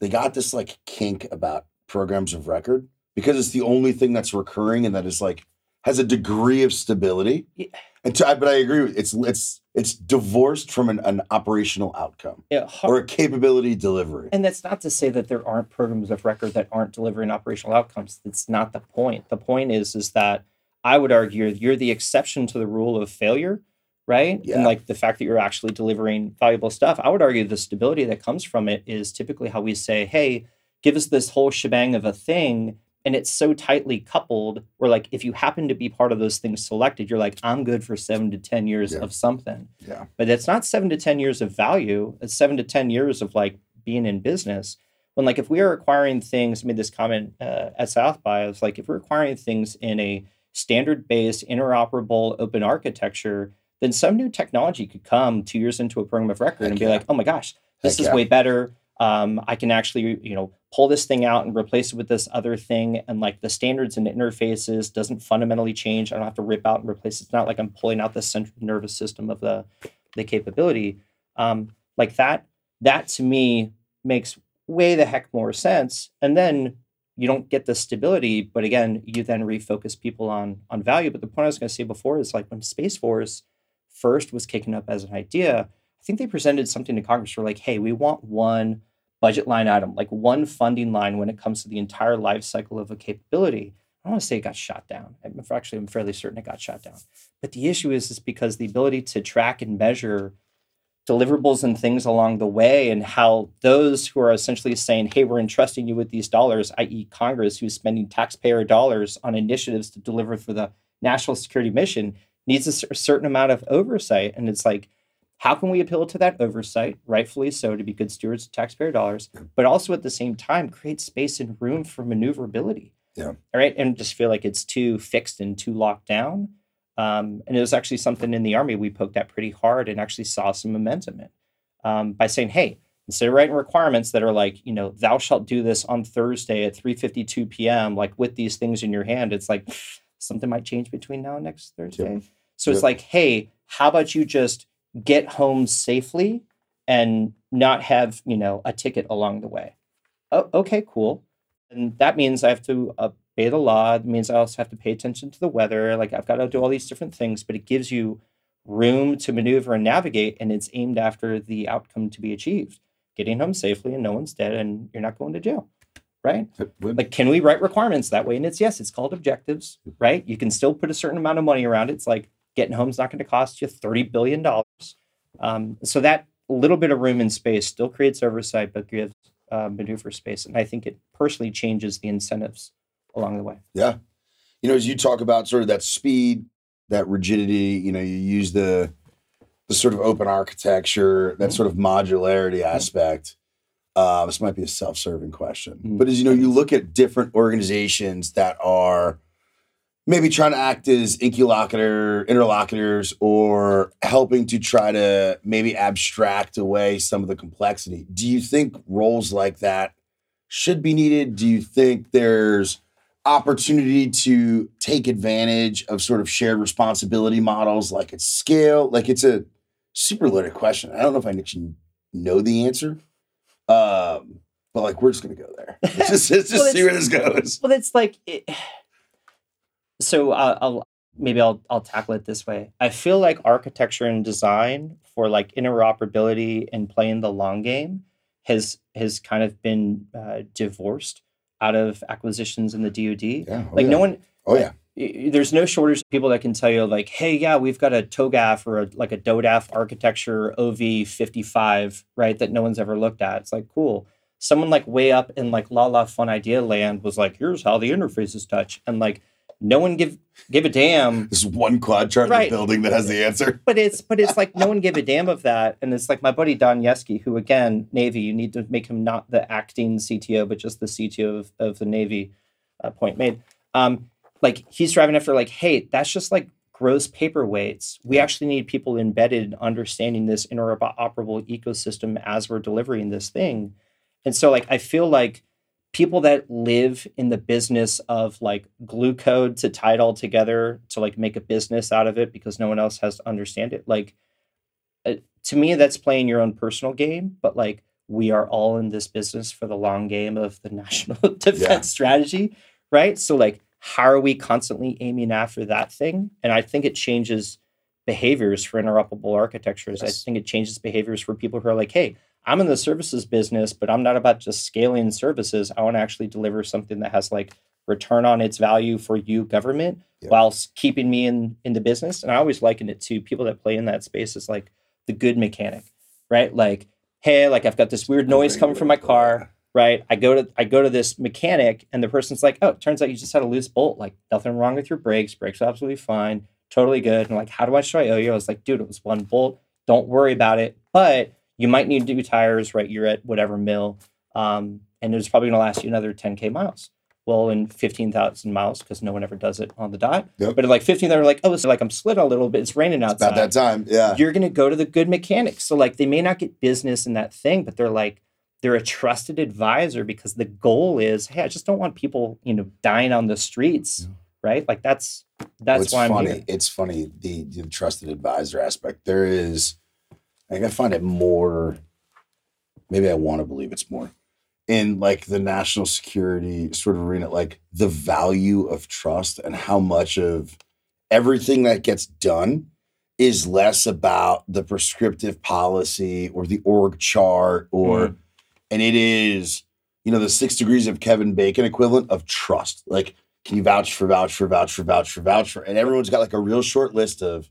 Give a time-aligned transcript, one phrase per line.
[0.00, 2.88] they got this like kink about programs of record
[3.20, 5.44] because it's the only thing that's recurring and that is like
[5.82, 7.46] has a degree of stability.
[7.56, 7.66] Yeah.
[8.02, 12.44] And to, but I agree with it's it's it's divorced from an, an operational outcome
[12.50, 14.30] Yeah, or a capability delivery.
[14.32, 17.76] And that's not to say that there aren't programs of record that aren't delivering operational
[17.76, 18.20] outcomes.
[18.24, 19.28] That's not the point.
[19.28, 20.44] The point is is that
[20.82, 23.60] I would argue you're the exception to the rule of failure,
[24.06, 24.40] right?
[24.42, 24.56] Yeah.
[24.56, 26.98] And like the fact that you're actually delivering valuable stuff.
[27.04, 30.46] I would argue the stability that comes from it is typically how we say, hey,
[30.82, 32.78] give us this whole shebang of a thing.
[33.04, 36.38] And it's so tightly coupled where like if you happen to be part of those
[36.38, 38.98] things selected, you're like, I'm good for seven to 10 years Yeah.
[39.00, 39.68] of something.
[39.86, 40.04] yeah.
[40.18, 42.16] But it's not seven to 10 years of value.
[42.20, 44.76] It's seven to 10 years of like being in business.
[45.14, 48.42] When like if we are acquiring things, I made this comment uh, at South by,
[48.42, 53.92] I was like, if we're acquiring things in a standard based, interoperable, open architecture, then
[53.92, 56.84] some new technology could come two years into a program of record Heck and be
[56.84, 56.92] yeah.
[56.92, 58.14] like, oh my gosh, this Heck is yeah.
[58.14, 58.72] way better.
[59.00, 62.28] Um, I can actually, you know, pull this thing out and replace it with this
[62.32, 66.12] other thing, and like the standards and interfaces doesn't fundamentally change.
[66.12, 67.20] I don't have to rip out and replace.
[67.22, 69.64] It's not like I'm pulling out the central nervous system of the
[70.14, 71.00] the capability.
[71.36, 72.46] Um, like that,
[72.82, 73.72] that to me
[74.04, 76.10] makes way the heck more sense.
[76.20, 76.76] And then
[77.16, 81.10] you don't get the stability, but again, you then refocus people on on value.
[81.10, 83.44] But the point I was going to say before is like when Space Force
[83.90, 85.68] first was kicking up as an idea,
[86.00, 88.82] I think they presented something to Congress for like, hey, we want one
[89.20, 92.78] budget line item, like one funding line when it comes to the entire life cycle
[92.78, 93.74] of a capability.
[94.04, 95.16] I don't want to say it got shot down.
[95.24, 96.96] I'm actually I'm fairly certain it got shot down.
[97.42, 100.34] But the issue is is because the ability to track and measure
[101.08, 105.40] deliverables and things along the way and how those who are essentially saying, hey, we're
[105.40, 107.06] entrusting you with these dollars, i.e.
[107.10, 110.70] Congress, who's spending taxpayer dollars on initiatives to deliver for the
[111.02, 112.14] national security mission,
[112.46, 114.34] needs a certain amount of oversight.
[114.36, 114.88] And it's like,
[115.40, 118.92] how can we appeal to that oversight, rightfully so, to be good stewards of taxpayer
[118.92, 122.92] dollars, but also at the same time create space and room for maneuverability?
[123.16, 123.28] Yeah.
[123.28, 123.74] All right.
[123.78, 126.50] And just feel like it's too fixed and too locked down.
[126.98, 129.98] Um, and it was actually something in the army we poked at pretty hard and
[129.98, 131.28] actually saw some momentum in
[131.84, 135.46] um, by saying, hey, instead of writing requirements that are like, you know, thou shalt
[135.46, 137.96] do this on Thursday at 3:52 p.m.
[137.96, 139.66] like with these things in your hand, it's like
[140.18, 142.20] something might change between now and next Thursday.
[142.56, 144.66] So it's like, hey, how about you just
[145.02, 146.42] get home safely
[146.86, 149.76] and not have, you know, a ticket along the way?
[150.32, 151.24] Oh, okay, cool.
[151.70, 153.94] And that means I have to obey the law.
[153.94, 155.96] It means I also have to pay attention to the weather.
[155.96, 158.20] Like I've got to do all these different things, but it gives you
[158.66, 162.80] room to maneuver and navigate, and it's aimed after the outcome to be achieved
[163.16, 165.68] getting home safely and no one's dead and you're not going to jail.
[166.22, 166.48] Right?
[166.80, 168.36] Like, can we write requirements that way?
[168.36, 170.26] And it's yes, it's called objectives, right?
[170.26, 171.94] You can still put a certain amount of money around it.
[171.94, 174.42] It's like getting home's not going to cost you $30 billion.
[175.40, 179.14] Um, so that little bit of room and space still creates oversight, but gives
[179.50, 180.46] uh, maneuver space.
[180.46, 182.72] And I think it personally changes the incentives
[183.14, 183.58] along the way.
[183.74, 183.96] Yeah.
[184.62, 186.44] You know, as you talk about sort of that speed,
[186.88, 188.92] that rigidity, you know, you use the
[189.68, 193.36] the sort of open architecture, that sort of modularity aspect.
[193.94, 195.98] Uh, this might be a self-serving question, Mm.
[195.98, 199.18] but as you know, you look at different organizations that are
[200.06, 206.98] maybe trying to act as interlocutor, interlocutors, or helping to try to maybe abstract away
[206.98, 208.06] some of the complexity.
[208.12, 209.92] Do you think roles like that
[210.48, 211.36] should be needed?
[211.36, 212.80] Do you think there's
[213.24, 218.88] opportunity to take advantage of sort of shared responsibility models like at scale?
[218.90, 219.44] Like it's a
[219.92, 220.90] super loaded question.
[220.92, 221.74] I don't know if I actually
[222.12, 222.98] know the answer.
[223.68, 224.40] Um,
[224.74, 225.78] but like we're just gonna go there.
[225.82, 227.60] Let's just, let's just Well, see where this goes.
[227.62, 228.48] Well, it's like, it,
[230.00, 230.82] so uh, I'll
[231.16, 232.72] maybe I'll I'll tackle it this way.
[232.80, 238.04] I feel like architecture and design for like interoperability and playing the long game
[238.44, 241.22] has has kind of been uh, divorced
[241.60, 243.22] out of acquisitions in the DoD.
[243.22, 243.64] Yeah.
[243.70, 243.90] oh Like yeah.
[243.90, 244.72] no one, Oh yeah.
[244.96, 248.02] there's no shortage of people that can tell you like, hey, yeah, we've got a
[248.02, 252.38] TOGAF or a, like a DODAF architecture OV 55, right?
[252.38, 253.42] That no one's ever looked at.
[253.42, 254.06] It's like cool.
[254.38, 257.76] Someone like way up in like La La Fun Idea Land was like, here's how
[257.76, 259.20] the interfaces touch, and like
[259.60, 260.18] no one give
[260.50, 261.28] give a damn.
[261.28, 263.60] There's one quad chart in the building that has the answer.
[263.64, 265.76] but it's but it's like no one gave a damn of that.
[265.82, 269.04] And it's like my buddy don yeske who again navy you need to make him
[269.04, 272.32] not the acting cto but just the cto of, of the navy
[272.82, 273.42] uh, point made.
[273.74, 274.10] Um
[274.42, 277.98] like he's driving after like hey that's just like gross paperweights.
[278.02, 283.74] We actually need people embedded understanding this interoperable ecosystem as we're delivering this thing.
[284.24, 285.42] And so like i feel like
[285.92, 290.80] people that live in the business of like glue code to tie it all together
[290.88, 293.72] to like make a business out of it because no one else has to understand
[293.72, 294.14] it like
[295.04, 298.88] uh, to me that's playing your own personal game but like we are all in
[298.90, 301.80] this business for the long game of the national defense Yeah.
[301.80, 302.56] strategy
[302.92, 306.94] right so like how are we constantly aiming after that thing and i think it
[306.94, 307.58] changes
[308.06, 310.22] behaviors for interoperable architectures Yes.
[310.22, 313.24] i think it changes behaviors for people who are like hey i'm in the services
[313.24, 315.70] business but i'm not about just scaling services.
[315.76, 317.54] I want to actually deliver something that has like
[317.86, 320.28] return on its value for you government Yeah.
[320.30, 322.22] while keeping me in in the business.
[322.22, 324.70] And i always liken it to people that play in that space as like
[325.06, 325.84] the good mechanic
[326.30, 326.54] right?
[326.54, 326.86] Like
[327.20, 330.04] hey like i've got this weird noise coming from my car right?
[330.10, 333.02] I go to i go to this mechanic and the person's like oh it turns
[333.02, 335.68] out you just had a loose bolt like nothing wrong with your brakes brakes are
[335.68, 337.26] absolutely fine totally good.
[337.28, 338.30] And like how do i show i owe you?
[338.30, 340.78] I was like dude it was one bolt don't worry about it.
[340.92, 343.98] But you might need new tires right you're at whatever mill
[344.34, 346.90] um, and it's probably going to last you another 10k miles
[347.26, 350.56] well in 15000 miles because no one ever does it on the dot Yep.
[350.56, 352.74] but at like 15 they're like oh it's like i'm slid a little bit it's
[352.76, 353.84] raining It's outside about that time.
[353.88, 354.16] Yeah.
[354.16, 355.64] you're going to go to the good mechanics.
[355.64, 358.22] So like they may not get business in that thing, but they're like
[358.62, 362.52] they're a trusted advisor because the goal is, hey, I just don't want people, you
[362.52, 364.06] know, dying on the streets,
[364.42, 364.66] right?
[364.68, 365.24] Like that's
[365.60, 366.30] that's What's why I'm funny.
[366.32, 366.44] here.
[366.46, 369.06] It's funny the, the trusted advisor aspect.
[369.06, 369.76] There is,
[370.50, 371.78] I I find it more.
[372.90, 374.10] Maybe I want to believe it's more
[374.66, 379.80] in like the national security sort of arena, like the value of trust and how
[379.80, 380.56] much of
[381.10, 382.66] everything that gets done
[383.18, 388.16] is less about the prescriptive policy or the org chart or, Mhm.
[388.70, 389.64] and it is,
[390.04, 392.84] you know, the six degrees of Kevin Bacon equivalent of trust.
[392.86, 395.62] Like, can you vouch for vouch for vouch for vouch for vouch for?
[395.62, 397.50] And everyone's got like a real short list of,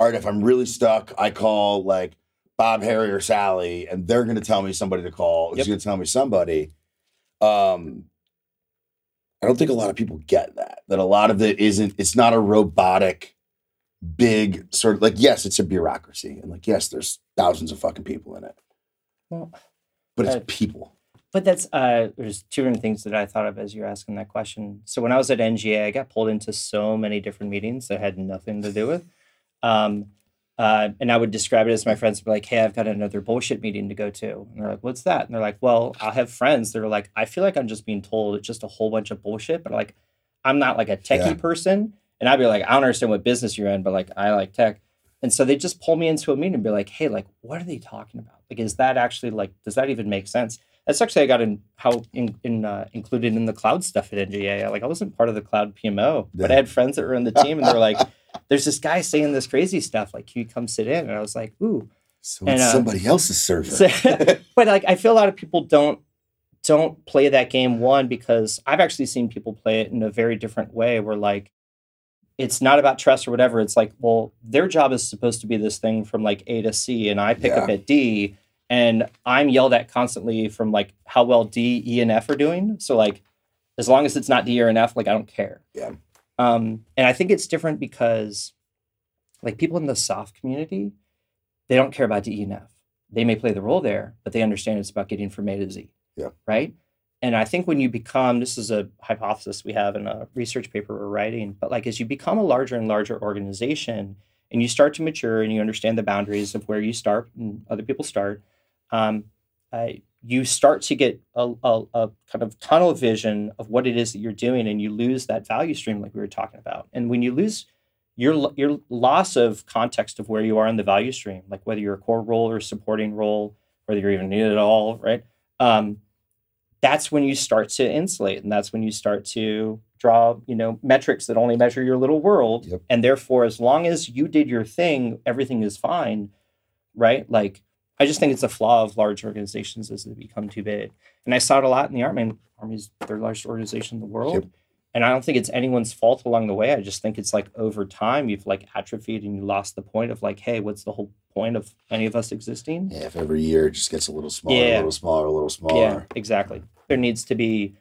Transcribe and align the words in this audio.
all 0.00 0.06
right, 0.06 0.16
if 0.16 0.26
I'm 0.26 0.42
really 0.42 0.66
stuck, 0.66 1.12
I 1.18 1.30
call 1.30 1.84
like 1.84 2.12
Bob, 2.58 2.82
Harry, 2.82 3.10
or 3.10 3.20
Sally, 3.20 3.86
and 3.88 4.06
they're 4.08 4.24
going 4.24 4.36
to 4.36 4.42
tell 4.42 4.62
me 4.62 4.72
somebody 4.72 5.02
to 5.02 5.10
call. 5.10 5.50
Who's 5.50 5.58
Yep. 5.58 5.66
going 5.66 5.78
to 5.78 5.84
tell 5.84 5.96
me 5.96 6.06
somebody? 6.06 6.72
Um, 7.40 8.04
I 9.42 9.46
don't 9.46 9.58
think 9.58 9.70
a 9.70 9.74
lot 9.74 9.90
of 9.90 9.96
people 9.96 10.18
get 10.26 10.56
that. 10.56 10.80
That 10.88 10.98
a 10.98 11.04
lot 11.04 11.30
of 11.30 11.42
it 11.42 11.60
isn't. 11.60 11.94
It's 11.98 12.16
not 12.16 12.32
a 12.32 12.40
robotic, 12.40 13.36
big 14.16 14.72
sort 14.74 14.96
of 14.96 15.02
like. 15.02 15.14
Yes, 15.16 15.44
it's 15.44 15.58
a 15.58 15.64
bureaucracy, 15.64 16.38
and 16.42 16.50
like 16.50 16.66
yes, 16.66 16.88
there's 16.88 17.18
thousands 17.36 17.72
of 17.72 17.78
fucking 17.78 18.04
people 18.04 18.36
in 18.36 18.44
it, 18.44 18.58
Well, 19.30 19.52
but 20.16 20.26
it's 20.26 20.36
Uh, 20.36 20.40
people. 20.46 20.94
But 21.32 21.44
that's 21.44 21.68
uh 21.70 22.08
there's 22.16 22.44
two 22.44 22.62
different 22.62 22.80
things 22.80 23.04
that 23.04 23.14
I 23.14 23.26
thought 23.26 23.46
of 23.46 23.58
as 23.58 23.74
you're 23.74 23.86
asking 23.86 24.14
that 24.14 24.28
question. 24.28 24.80
So 24.86 25.02
when 25.02 25.12
I 25.12 25.18
was 25.18 25.30
at 25.30 25.38
NGA, 25.38 25.84
I 25.84 25.90
got 25.90 26.08
pulled 26.08 26.30
into 26.30 26.50
so 26.54 26.96
many 26.96 27.20
different 27.20 27.50
meetings 27.50 27.88
that 27.88 28.00
had 28.00 28.16
nothing 28.16 28.62
to 28.62 28.72
do 28.72 28.86
with. 28.86 29.04
Um 29.62 30.06
uh, 30.58 30.88
and 31.00 31.12
I 31.12 31.16
would 31.16 31.30
describe 31.30 31.66
it 31.68 31.72
as 31.72 31.84
my 31.84 31.94
friends 31.94 32.20
would 32.20 32.24
be 32.24 32.30
like, 32.30 32.44
"Hey, 32.46 32.60
I've 32.60 32.74
got 32.74 32.86
another 32.86 33.20
bullshit 33.20 33.60
meeting 33.62 33.88
to 33.90 33.94
go 33.94 34.10
to," 34.10 34.46
and 34.52 34.62
they're 34.62 34.70
like, 34.70 34.82
"What's 34.82 35.02
that?" 35.02 35.26
And 35.26 35.34
they're 35.34 35.42
like, 35.42 35.58
"Well, 35.60 35.94
I'll 36.00 36.12
have 36.12 36.30
friends 36.30 36.72
that 36.72 36.82
are 36.82 36.88
like, 36.88 37.10
I 37.14 37.24
feel 37.26 37.44
like 37.44 37.56
I'm 37.56 37.68
just 37.68 37.84
being 37.86 38.02
told 38.02 38.36
it's 38.36 38.46
just 38.46 38.62
a 38.64 38.68
whole 38.68 38.90
bunch 38.90 39.10
of 39.10 39.22
bullshit, 39.22 39.62
but 39.62 39.72
like, 39.72 39.94
I'm 40.44 40.58
not 40.58 40.76
like 40.78 40.88
a 40.88 40.96
techie 40.96 41.26
Yeah. 41.26 41.34
person, 41.34 41.94
and 42.20 42.28
I'd 42.28 42.38
be 42.38 42.46
like, 42.46 42.62
I 42.66 42.72
don't 42.74 42.84
understand 42.84 43.10
what 43.10 43.22
business 43.24 43.58
you're 43.58 43.68
in, 43.68 43.82
but 43.82 43.92
like, 43.92 44.10
I 44.16 44.30
like 44.32 44.52
tech." 44.52 44.80
And 45.22 45.32
so 45.32 45.44
they 45.44 45.56
just 45.56 45.80
pull 45.80 45.96
me 45.96 46.08
into 46.08 46.32
a 46.32 46.36
meeting 46.36 46.54
and 46.54 46.62
be 46.64 46.70
like, 46.70 46.88
"Hey, 46.88 47.08
like, 47.08 47.26
what 47.40 47.60
are 47.60 47.64
they 47.64 47.78
talking 47.78 48.20
about? 48.20 48.40
Like, 48.50 48.60
is 48.60 48.76
that 48.76 48.96
actually 48.96 49.30
like, 49.30 49.52
does 49.64 49.74
that 49.74 49.90
even 49.90 50.08
make 50.08 50.26
sense?" 50.26 50.58
That's 50.86 51.00
actually 51.00 51.22
I 51.22 51.26
got 51.26 51.40
in 51.40 51.62
how 51.74 52.04
in, 52.12 52.38
in 52.44 52.64
uh, 52.64 52.86
included 52.92 53.34
in 53.34 53.44
the 53.46 53.52
cloud 53.52 53.82
stuff 53.82 54.12
at 54.12 54.28
NGA. 54.30 54.70
Like 54.70 54.84
I 54.84 54.86
wasn't 54.86 55.16
part 55.16 55.28
of 55.28 55.34
the 55.34 55.40
cloud 55.40 55.74
PMO, 55.74 56.28
but 56.32 56.52
I 56.52 56.54
had 56.54 56.68
friends 56.68 56.94
that 56.94 57.02
were 57.04 57.14
in 57.14 57.24
the 57.24 57.32
team, 57.32 57.58
and 57.58 57.66
they're 57.66 57.78
like, 57.78 57.98
"There's 58.48 58.64
this 58.64 58.78
guy 58.78 59.00
saying 59.00 59.32
this 59.32 59.46
crazy 59.46 59.80
stuff. 59.80 60.12
Like, 60.14 60.26
can 60.26 60.42
you 60.42 60.46
come 60.48 60.68
sit 60.68 60.86
in?" 60.86 61.08
And 61.08 61.12
I 61.12 61.20
was 61.20 61.34
like, 61.36 61.54
"Ooh." 61.62 61.88
So 62.20 62.44
and, 62.46 62.56
it's 62.56 62.64
uh, 62.64 62.72
somebody 62.72 63.06
else's 63.06 63.40
server. 63.40 63.70
So- 63.88 64.38
but 64.56 64.66
like, 64.66 64.84
I 64.88 64.96
feel 64.96 65.12
a 65.12 65.14
lot 65.14 65.28
of 65.28 65.36
people 65.36 65.62
don't 65.62 66.00
don't 66.64 67.04
play 67.06 67.28
that 67.28 67.50
game. 67.50 67.78
One 67.80 68.08
because 68.08 68.60
I've 68.66 68.80
actually 68.80 69.06
seen 69.06 69.28
people 69.28 69.52
play 69.52 69.80
it 69.82 69.92
in 69.92 70.02
a 70.02 70.10
very 70.10 70.34
different 70.36 70.74
way, 70.74 70.98
where 71.00 71.16
like 71.16 71.52
it's 72.38 72.60
not 72.60 72.78
about 72.78 72.98
trust 72.98 73.26
or 73.26 73.30
whatever. 73.30 73.60
It's 73.60 73.76
like, 73.76 73.92
well, 73.98 74.32
their 74.42 74.68
job 74.68 74.92
is 74.92 75.08
supposed 75.08 75.40
to 75.40 75.46
be 75.46 75.56
this 75.56 75.78
thing 75.78 76.04
from 76.04 76.22
like 76.22 76.42
A 76.48 76.62
to 76.62 76.72
C, 76.72 77.08
and 77.08 77.20
I 77.20 77.34
pick 77.34 77.52
up 77.52 77.68
at 77.70 77.86
D, 77.86 78.36
and 78.68 79.08
I'm 79.24 79.48
yelled 79.48 79.72
at 79.72 79.90
constantly 79.90 80.48
from 80.48 80.70
like 80.72 80.92
how 81.06 81.22
well 81.24 81.44
D, 81.44 81.82
E, 81.86 82.00
and 82.00 82.10
F 82.10 82.28
are 82.28 82.36
doing. 82.36 82.76
So 82.80 82.96
like, 82.96 83.22
as 83.78 83.88
long 83.88 84.04
as 84.04 84.16
it's 84.16 84.28
not 84.28 84.44
D 84.44 84.60
or 84.60 84.68
an 84.68 84.76
F, 84.76 84.96
like 84.96 85.06
I 85.08 85.12
don't 85.12 85.28
care. 85.28 85.62
Yeah. 85.72 85.92
Um, 86.38 86.84
and 86.96 87.06
I 87.06 87.12
think 87.12 87.30
it's 87.30 87.46
different 87.46 87.80
because, 87.80 88.52
like, 89.42 89.58
people 89.58 89.76
in 89.78 89.86
the 89.86 89.96
soft 89.96 90.38
community, 90.38 90.92
they 91.68 91.76
don't 91.76 91.92
care 91.92 92.06
about 92.06 92.24
D, 92.24 92.42
and 92.42 92.60
They 93.10 93.24
may 93.24 93.36
play 93.36 93.52
the 93.52 93.62
role 93.62 93.80
there, 93.80 94.14
but 94.24 94.32
they 94.32 94.42
understand 94.42 94.78
it's 94.78 94.90
about 94.90 95.08
getting 95.08 95.30
from 95.30 95.48
A 95.48 95.56
to 95.58 95.70
Z. 95.70 95.90
Yeah. 96.16 96.30
Right. 96.46 96.74
And 97.22 97.34
I 97.34 97.44
think 97.44 97.66
when 97.66 97.80
you 97.80 97.88
become, 97.88 98.40
this 98.40 98.58
is 98.58 98.70
a 98.70 98.88
hypothesis 99.00 99.64
we 99.64 99.72
have 99.72 99.96
in 99.96 100.06
a 100.06 100.28
research 100.34 100.70
paper 100.70 100.94
we're 100.94 101.08
writing, 101.08 101.56
but 101.58 101.70
like 101.70 101.86
as 101.86 101.98
you 101.98 102.06
become 102.06 102.38
a 102.38 102.42
larger 102.42 102.76
and 102.76 102.88
larger 102.88 103.20
organization 103.20 104.16
and 104.50 104.62
you 104.62 104.68
start 104.68 104.94
to 104.94 105.02
mature 105.02 105.42
and 105.42 105.52
you 105.52 105.60
understand 105.60 105.96
the 105.96 106.02
boundaries 106.02 106.54
of 106.54 106.68
where 106.68 106.80
you 106.80 106.92
start 106.92 107.30
and 107.36 107.64
other 107.70 107.82
people 107.82 108.04
start, 108.04 108.42
um, 108.90 109.24
uh, 109.72 109.88
you 110.26 110.44
start 110.44 110.82
to 110.82 110.94
get 110.96 111.20
a, 111.36 111.52
a, 111.62 111.82
a 111.94 112.10
kind 112.30 112.42
of 112.42 112.58
tunnel 112.58 112.92
vision 112.94 113.52
of 113.58 113.68
what 113.68 113.86
it 113.86 113.96
is 113.96 114.12
that 114.12 114.18
you're 114.18 114.32
doing 114.32 114.66
and 114.66 114.82
you 114.82 114.90
lose 114.90 115.26
that 115.26 115.46
value 115.46 115.74
stream 115.74 116.00
like 116.00 116.14
we 116.14 116.20
were 116.20 116.26
talking 116.26 116.58
about. 116.58 116.88
And 116.92 117.08
when 117.08 117.22
you 117.22 117.32
lose 117.32 117.66
your, 118.16 118.52
your 118.56 118.78
loss 118.88 119.36
of 119.36 119.64
context 119.66 120.18
of 120.18 120.28
where 120.28 120.42
you 120.42 120.58
are 120.58 120.66
in 120.66 120.76
the 120.76 120.82
value 120.82 121.12
stream, 121.12 121.42
like 121.48 121.60
whether 121.64 121.80
you're 121.80 121.94
a 121.94 121.98
core 121.98 122.22
role 122.22 122.50
or 122.50 122.56
a 122.56 122.62
supporting 122.62 123.14
role, 123.14 123.56
whether 123.84 124.00
you're 124.00 124.10
even 124.10 124.28
needed 124.28 124.52
at 124.52 124.58
all, 124.58 124.96
right? 124.98 125.22
Um, 125.60 125.98
that's 126.80 127.10
when 127.12 127.22
you 127.24 127.34
start 127.34 127.68
to 127.70 127.90
insulate 127.90 128.42
and 128.42 128.50
that's 128.50 128.72
when 128.72 128.82
you 128.82 128.90
start 128.90 129.24
to 129.24 129.80
draw 129.98 130.36
you 130.46 130.54
know 130.54 130.78
metrics 130.82 131.26
that 131.26 131.36
only 131.38 131.56
measure 131.56 131.82
your 131.82 131.96
little 131.96 132.20
world 132.20 132.66
Yep. 132.66 132.82
and 132.90 133.02
therefore 133.02 133.44
as 133.44 133.58
long 133.58 133.86
as 133.86 134.10
you 134.10 134.28
did 134.28 134.46
your 134.48 134.62
thing 134.64 135.18
everything 135.24 135.62
is 135.62 135.78
fine 135.78 136.28
right 136.94 137.28
like 137.30 137.62
i 137.98 138.06
just 138.06 138.20
think 138.20 138.32
it's 138.32 138.42
a 138.42 138.48
flaw 138.48 138.82
of 138.82 138.96
large 138.96 139.24
organizations 139.24 139.90
as 139.90 140.04
they 140.04 140.14
become 140.14 140.48
too 140.48 140.62
big 140.62 140.92
and 141.24 141.34
i 141.34 141.38
saw 141.38 141.58
it 141.58 141.64
a 141.64 141.68
lot 141.68 141.88
in 141.88 141.94
the 141.94 142.02
army 142.02 142.32
army's 142.58 142.90
third 143.00 143.20
largest 143.20 143.46
organization 143.46 143.96
in 143.96 144.00
the 144.00 144.06
world 144.06 144.34
Yep. 144.34 144.44
and 144.94 145.04
i 145.04 145.10
don't 145.10 145.24
think 145.24 145.38
it's 145.38 145.50
anyone's 145.50 145.92
fault 145.92 146.22
along 146.24 146.46
the 146.46 146.54
way 146.54 146.72
i 146.72 146.80
just 146.80 147.02
think 147.02 147.18
it's 147.18 147.32
like 147.34 147.46
over 147.56 147.84
time 147.84 148.28
you've 148.28 148.46
like 148.46 148.66
atrophied 148.74 149.22
and 149.22 149.36
you 149.36 149.42
lost 149.42 149.76
the 149.76 149.82
point 149.82 150.10
of 150.10 150.22
like 150.22 150.40
hey 150.40 150.60
what's 150.60 150.84
the 150.84 150.92
whole 150.92 151.10
point 151.34 151.56
of 151.56 151.74
any 151.90 152.06
of 152.06 152.16
us 152.16 152.32
existing 152.32 152.90
yeah, 152.90 153.00
if 153.04 153.14
every 153.16 153.42
year 153.42 153.66
it 153.66 153.72
just 153.72 153.90
gets 153.90 154.08
a 154.08 154.12
little 154.12 154.30
smaller, 154.30 154.56
yeah. 154.56 154.76
a 154.76 154.78
little 154.78 154.90
smaller, 154.90 155.26
a 155.26 155.30
little 155.30 155.50
smaller. 155.50 155.80
yeah, 155.82 156.02
exactly. 156.14 156.62
There 156.88 156.96
needs 156.96 157.24
to 157.26 157.34
be 157.34 157.74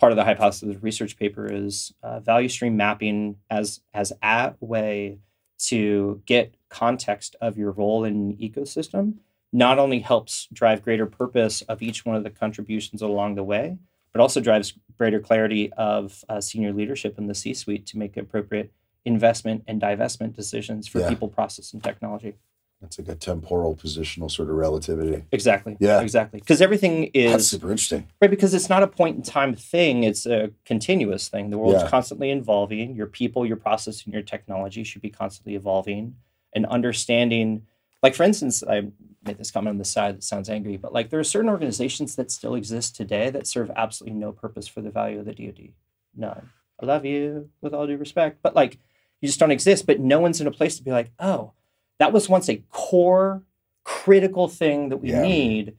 part 0.00 0.10
of 0.10 0.16
the 0.16 0.24
hypothesis 0.24 0.62
of 0.64 0.68
the 0.70 0.78
research 0.78 1.16
paper 1.16 1.46
is 1.46 1.92
uh, 2.02 2.18
value 2.18 2.48
stream 2.48 2.76
mapping 2.76 3.36
as 3.50 3.80
as 3.94 4.12
a 4.20 4.54
way 4.60 5.18
to 5.58 6.20
get 6.26 6.54
context 6.70 7.36
of 7.40 7.56
your 7.56 7.70
role 7.70 8.02
in 8.04 8.14
an 8.14 8.36
ecosystem 8.36 9.14
not 9.52 9.78
only 9.78 10.00
helps 10.00 10.46
drive 10.52 10.82
greater 10.82 11.06
purpose 11.06 11.62
of 11.62 11.82
each 11.82 12.04
one 12.04 12.16
of 12.16 12.24
the 12.24 12.30
contributions 12.30 13.00
along 13.02 13.34
the 13.34 13.44
way, 13.44 13.78
but 14.12 14.20
also 14.20 14.40
drives 14.40 14.74
greater 14.96 15.20
clarity 15.20 15.72
of 15.74 16.24
uh, 16.28 16.40
senior 16.40 16.72
leadership 16.72 17.18
in 17.18 17.26
the 17.26 17.34
C 17.34 17.54
suite 17.54 17.86
to 17.86 17.98
make 17.98 18.16
appropriate 18.16 18.72
investment 19.04 19.64
and 19.66 19.80
divestment 19.80 20.34
decisions 20.34 20.86
for 20.86 20.98
Yeah. 21.00 21.08
people, 21.08 21.28
process, 21.28 21.72
and 21.72 21.82
technology. 21.82 22.34
That's 22.80 22.98
like 22.98 23.08
a 23.08 23.14
temporal 23.16 23.74
positional 23.74 24.30
sort 24.30 24.50
of 24.50 24.54
relativity. 24.56 25.24
Exactly. 25.32 25.76
Yeah. 25.80 26.00
Exactly. 26.00 26.38
Because 26.40 26.60
everything 26.60 27.10
That's 27.12 27.42
is 27.44 27.48
super 27.50 27.70
interesting. 27.70 28.06
right 28.20 28.30
because 28.30 28.54
it's 28.54 28.68
not 28.68 28.82
a 28.84 28.86
point 28.86 29.16
in 29.16 29.22
time 29.22 29.54
thing. 29.56 30.04
It's 30.04 30.26
a 30.26 30.52
continuous 30.64 31.28
thing. 31.28 31.50
The 31.50 31.58
world's 31.58 31.82
Yeah. 31.82 31.88
constantly 31.88 32.30
evolving. 32.30 32.94
Your 32.94 33.06
people, 33.08 33.44
your 33.44 33.56
process, 33.56 34.04
and 34.04 34.12
your 34.14 34.22
technology 34.22 34.84
should 34.84 35.02
be 35.02 35.10
constantly 35.10 35.54
evolving. 35.56 36.16
And 36.52 36.66
understanding, 36.66 37.66
like 38.02 38.14
for 38.14 38.22
instance, 38.22 38.62
I 38.62 38.82
made 39.24 39.38
this 39.38 39.50
comment 39.50 39.70
on 39.74 39.78
the 39.78 39.84
side 39.84 40.16
that 40.16 40.22
sounds 40.24 40.48
angry, 40.48 40.76
but 40.76 40.92
like 40.92 41.10
there 41.10 41.20
are 41.20 41.24
certain 41.24 41.50
organizations 41.50 42.14
that 42.16 42.30
still 42.30 42.54
exist 42.54 42.94
today 42.96 43.30
that 43.30 43.46
serve 43.46 43.70
absolutely 43.76 44.18
no 44.18 44.32
purpose 44.32 44.68
for 44.68 44.80
the 44.80 44.90
value 44.90 45.18
of 45.18 45.24
the 45.26 45.34
DoD. 45.34 45.70
None. 46.16 46.48
I 46.80 46.86
love 46.86 47.04
you 47.04 47.50
with 47.60 47.74
all 47.74 47.86
due 47.86 47.96
respect, 47.96 48.38
but 48.42 48.54
like 48.54 48.78
you 49.20 49.26
just 49.28 49.40
don't 49.40 49.50
exist. 49.50 49.86
But 49.86 49.98
no 50.00 50.20
one's 50.20 50.40
in 50.40 50.46
a 50.46 50.52
place 50.52 50.76
to 50.76 50.84
be 50.84 50.92
like, 50.92 51.10
oh, 51.18 51.52
that 51.98 52.12
was 52.12 52.28
once 52.28 52.48
a 52.48 52.62
core 52.70 53.42
critical 53.84 54.48
thing 54.48 54.90
that 54.90 54.98
we 54.98 55.10
Yeah. 55.10 55.22
need 55.22 55.76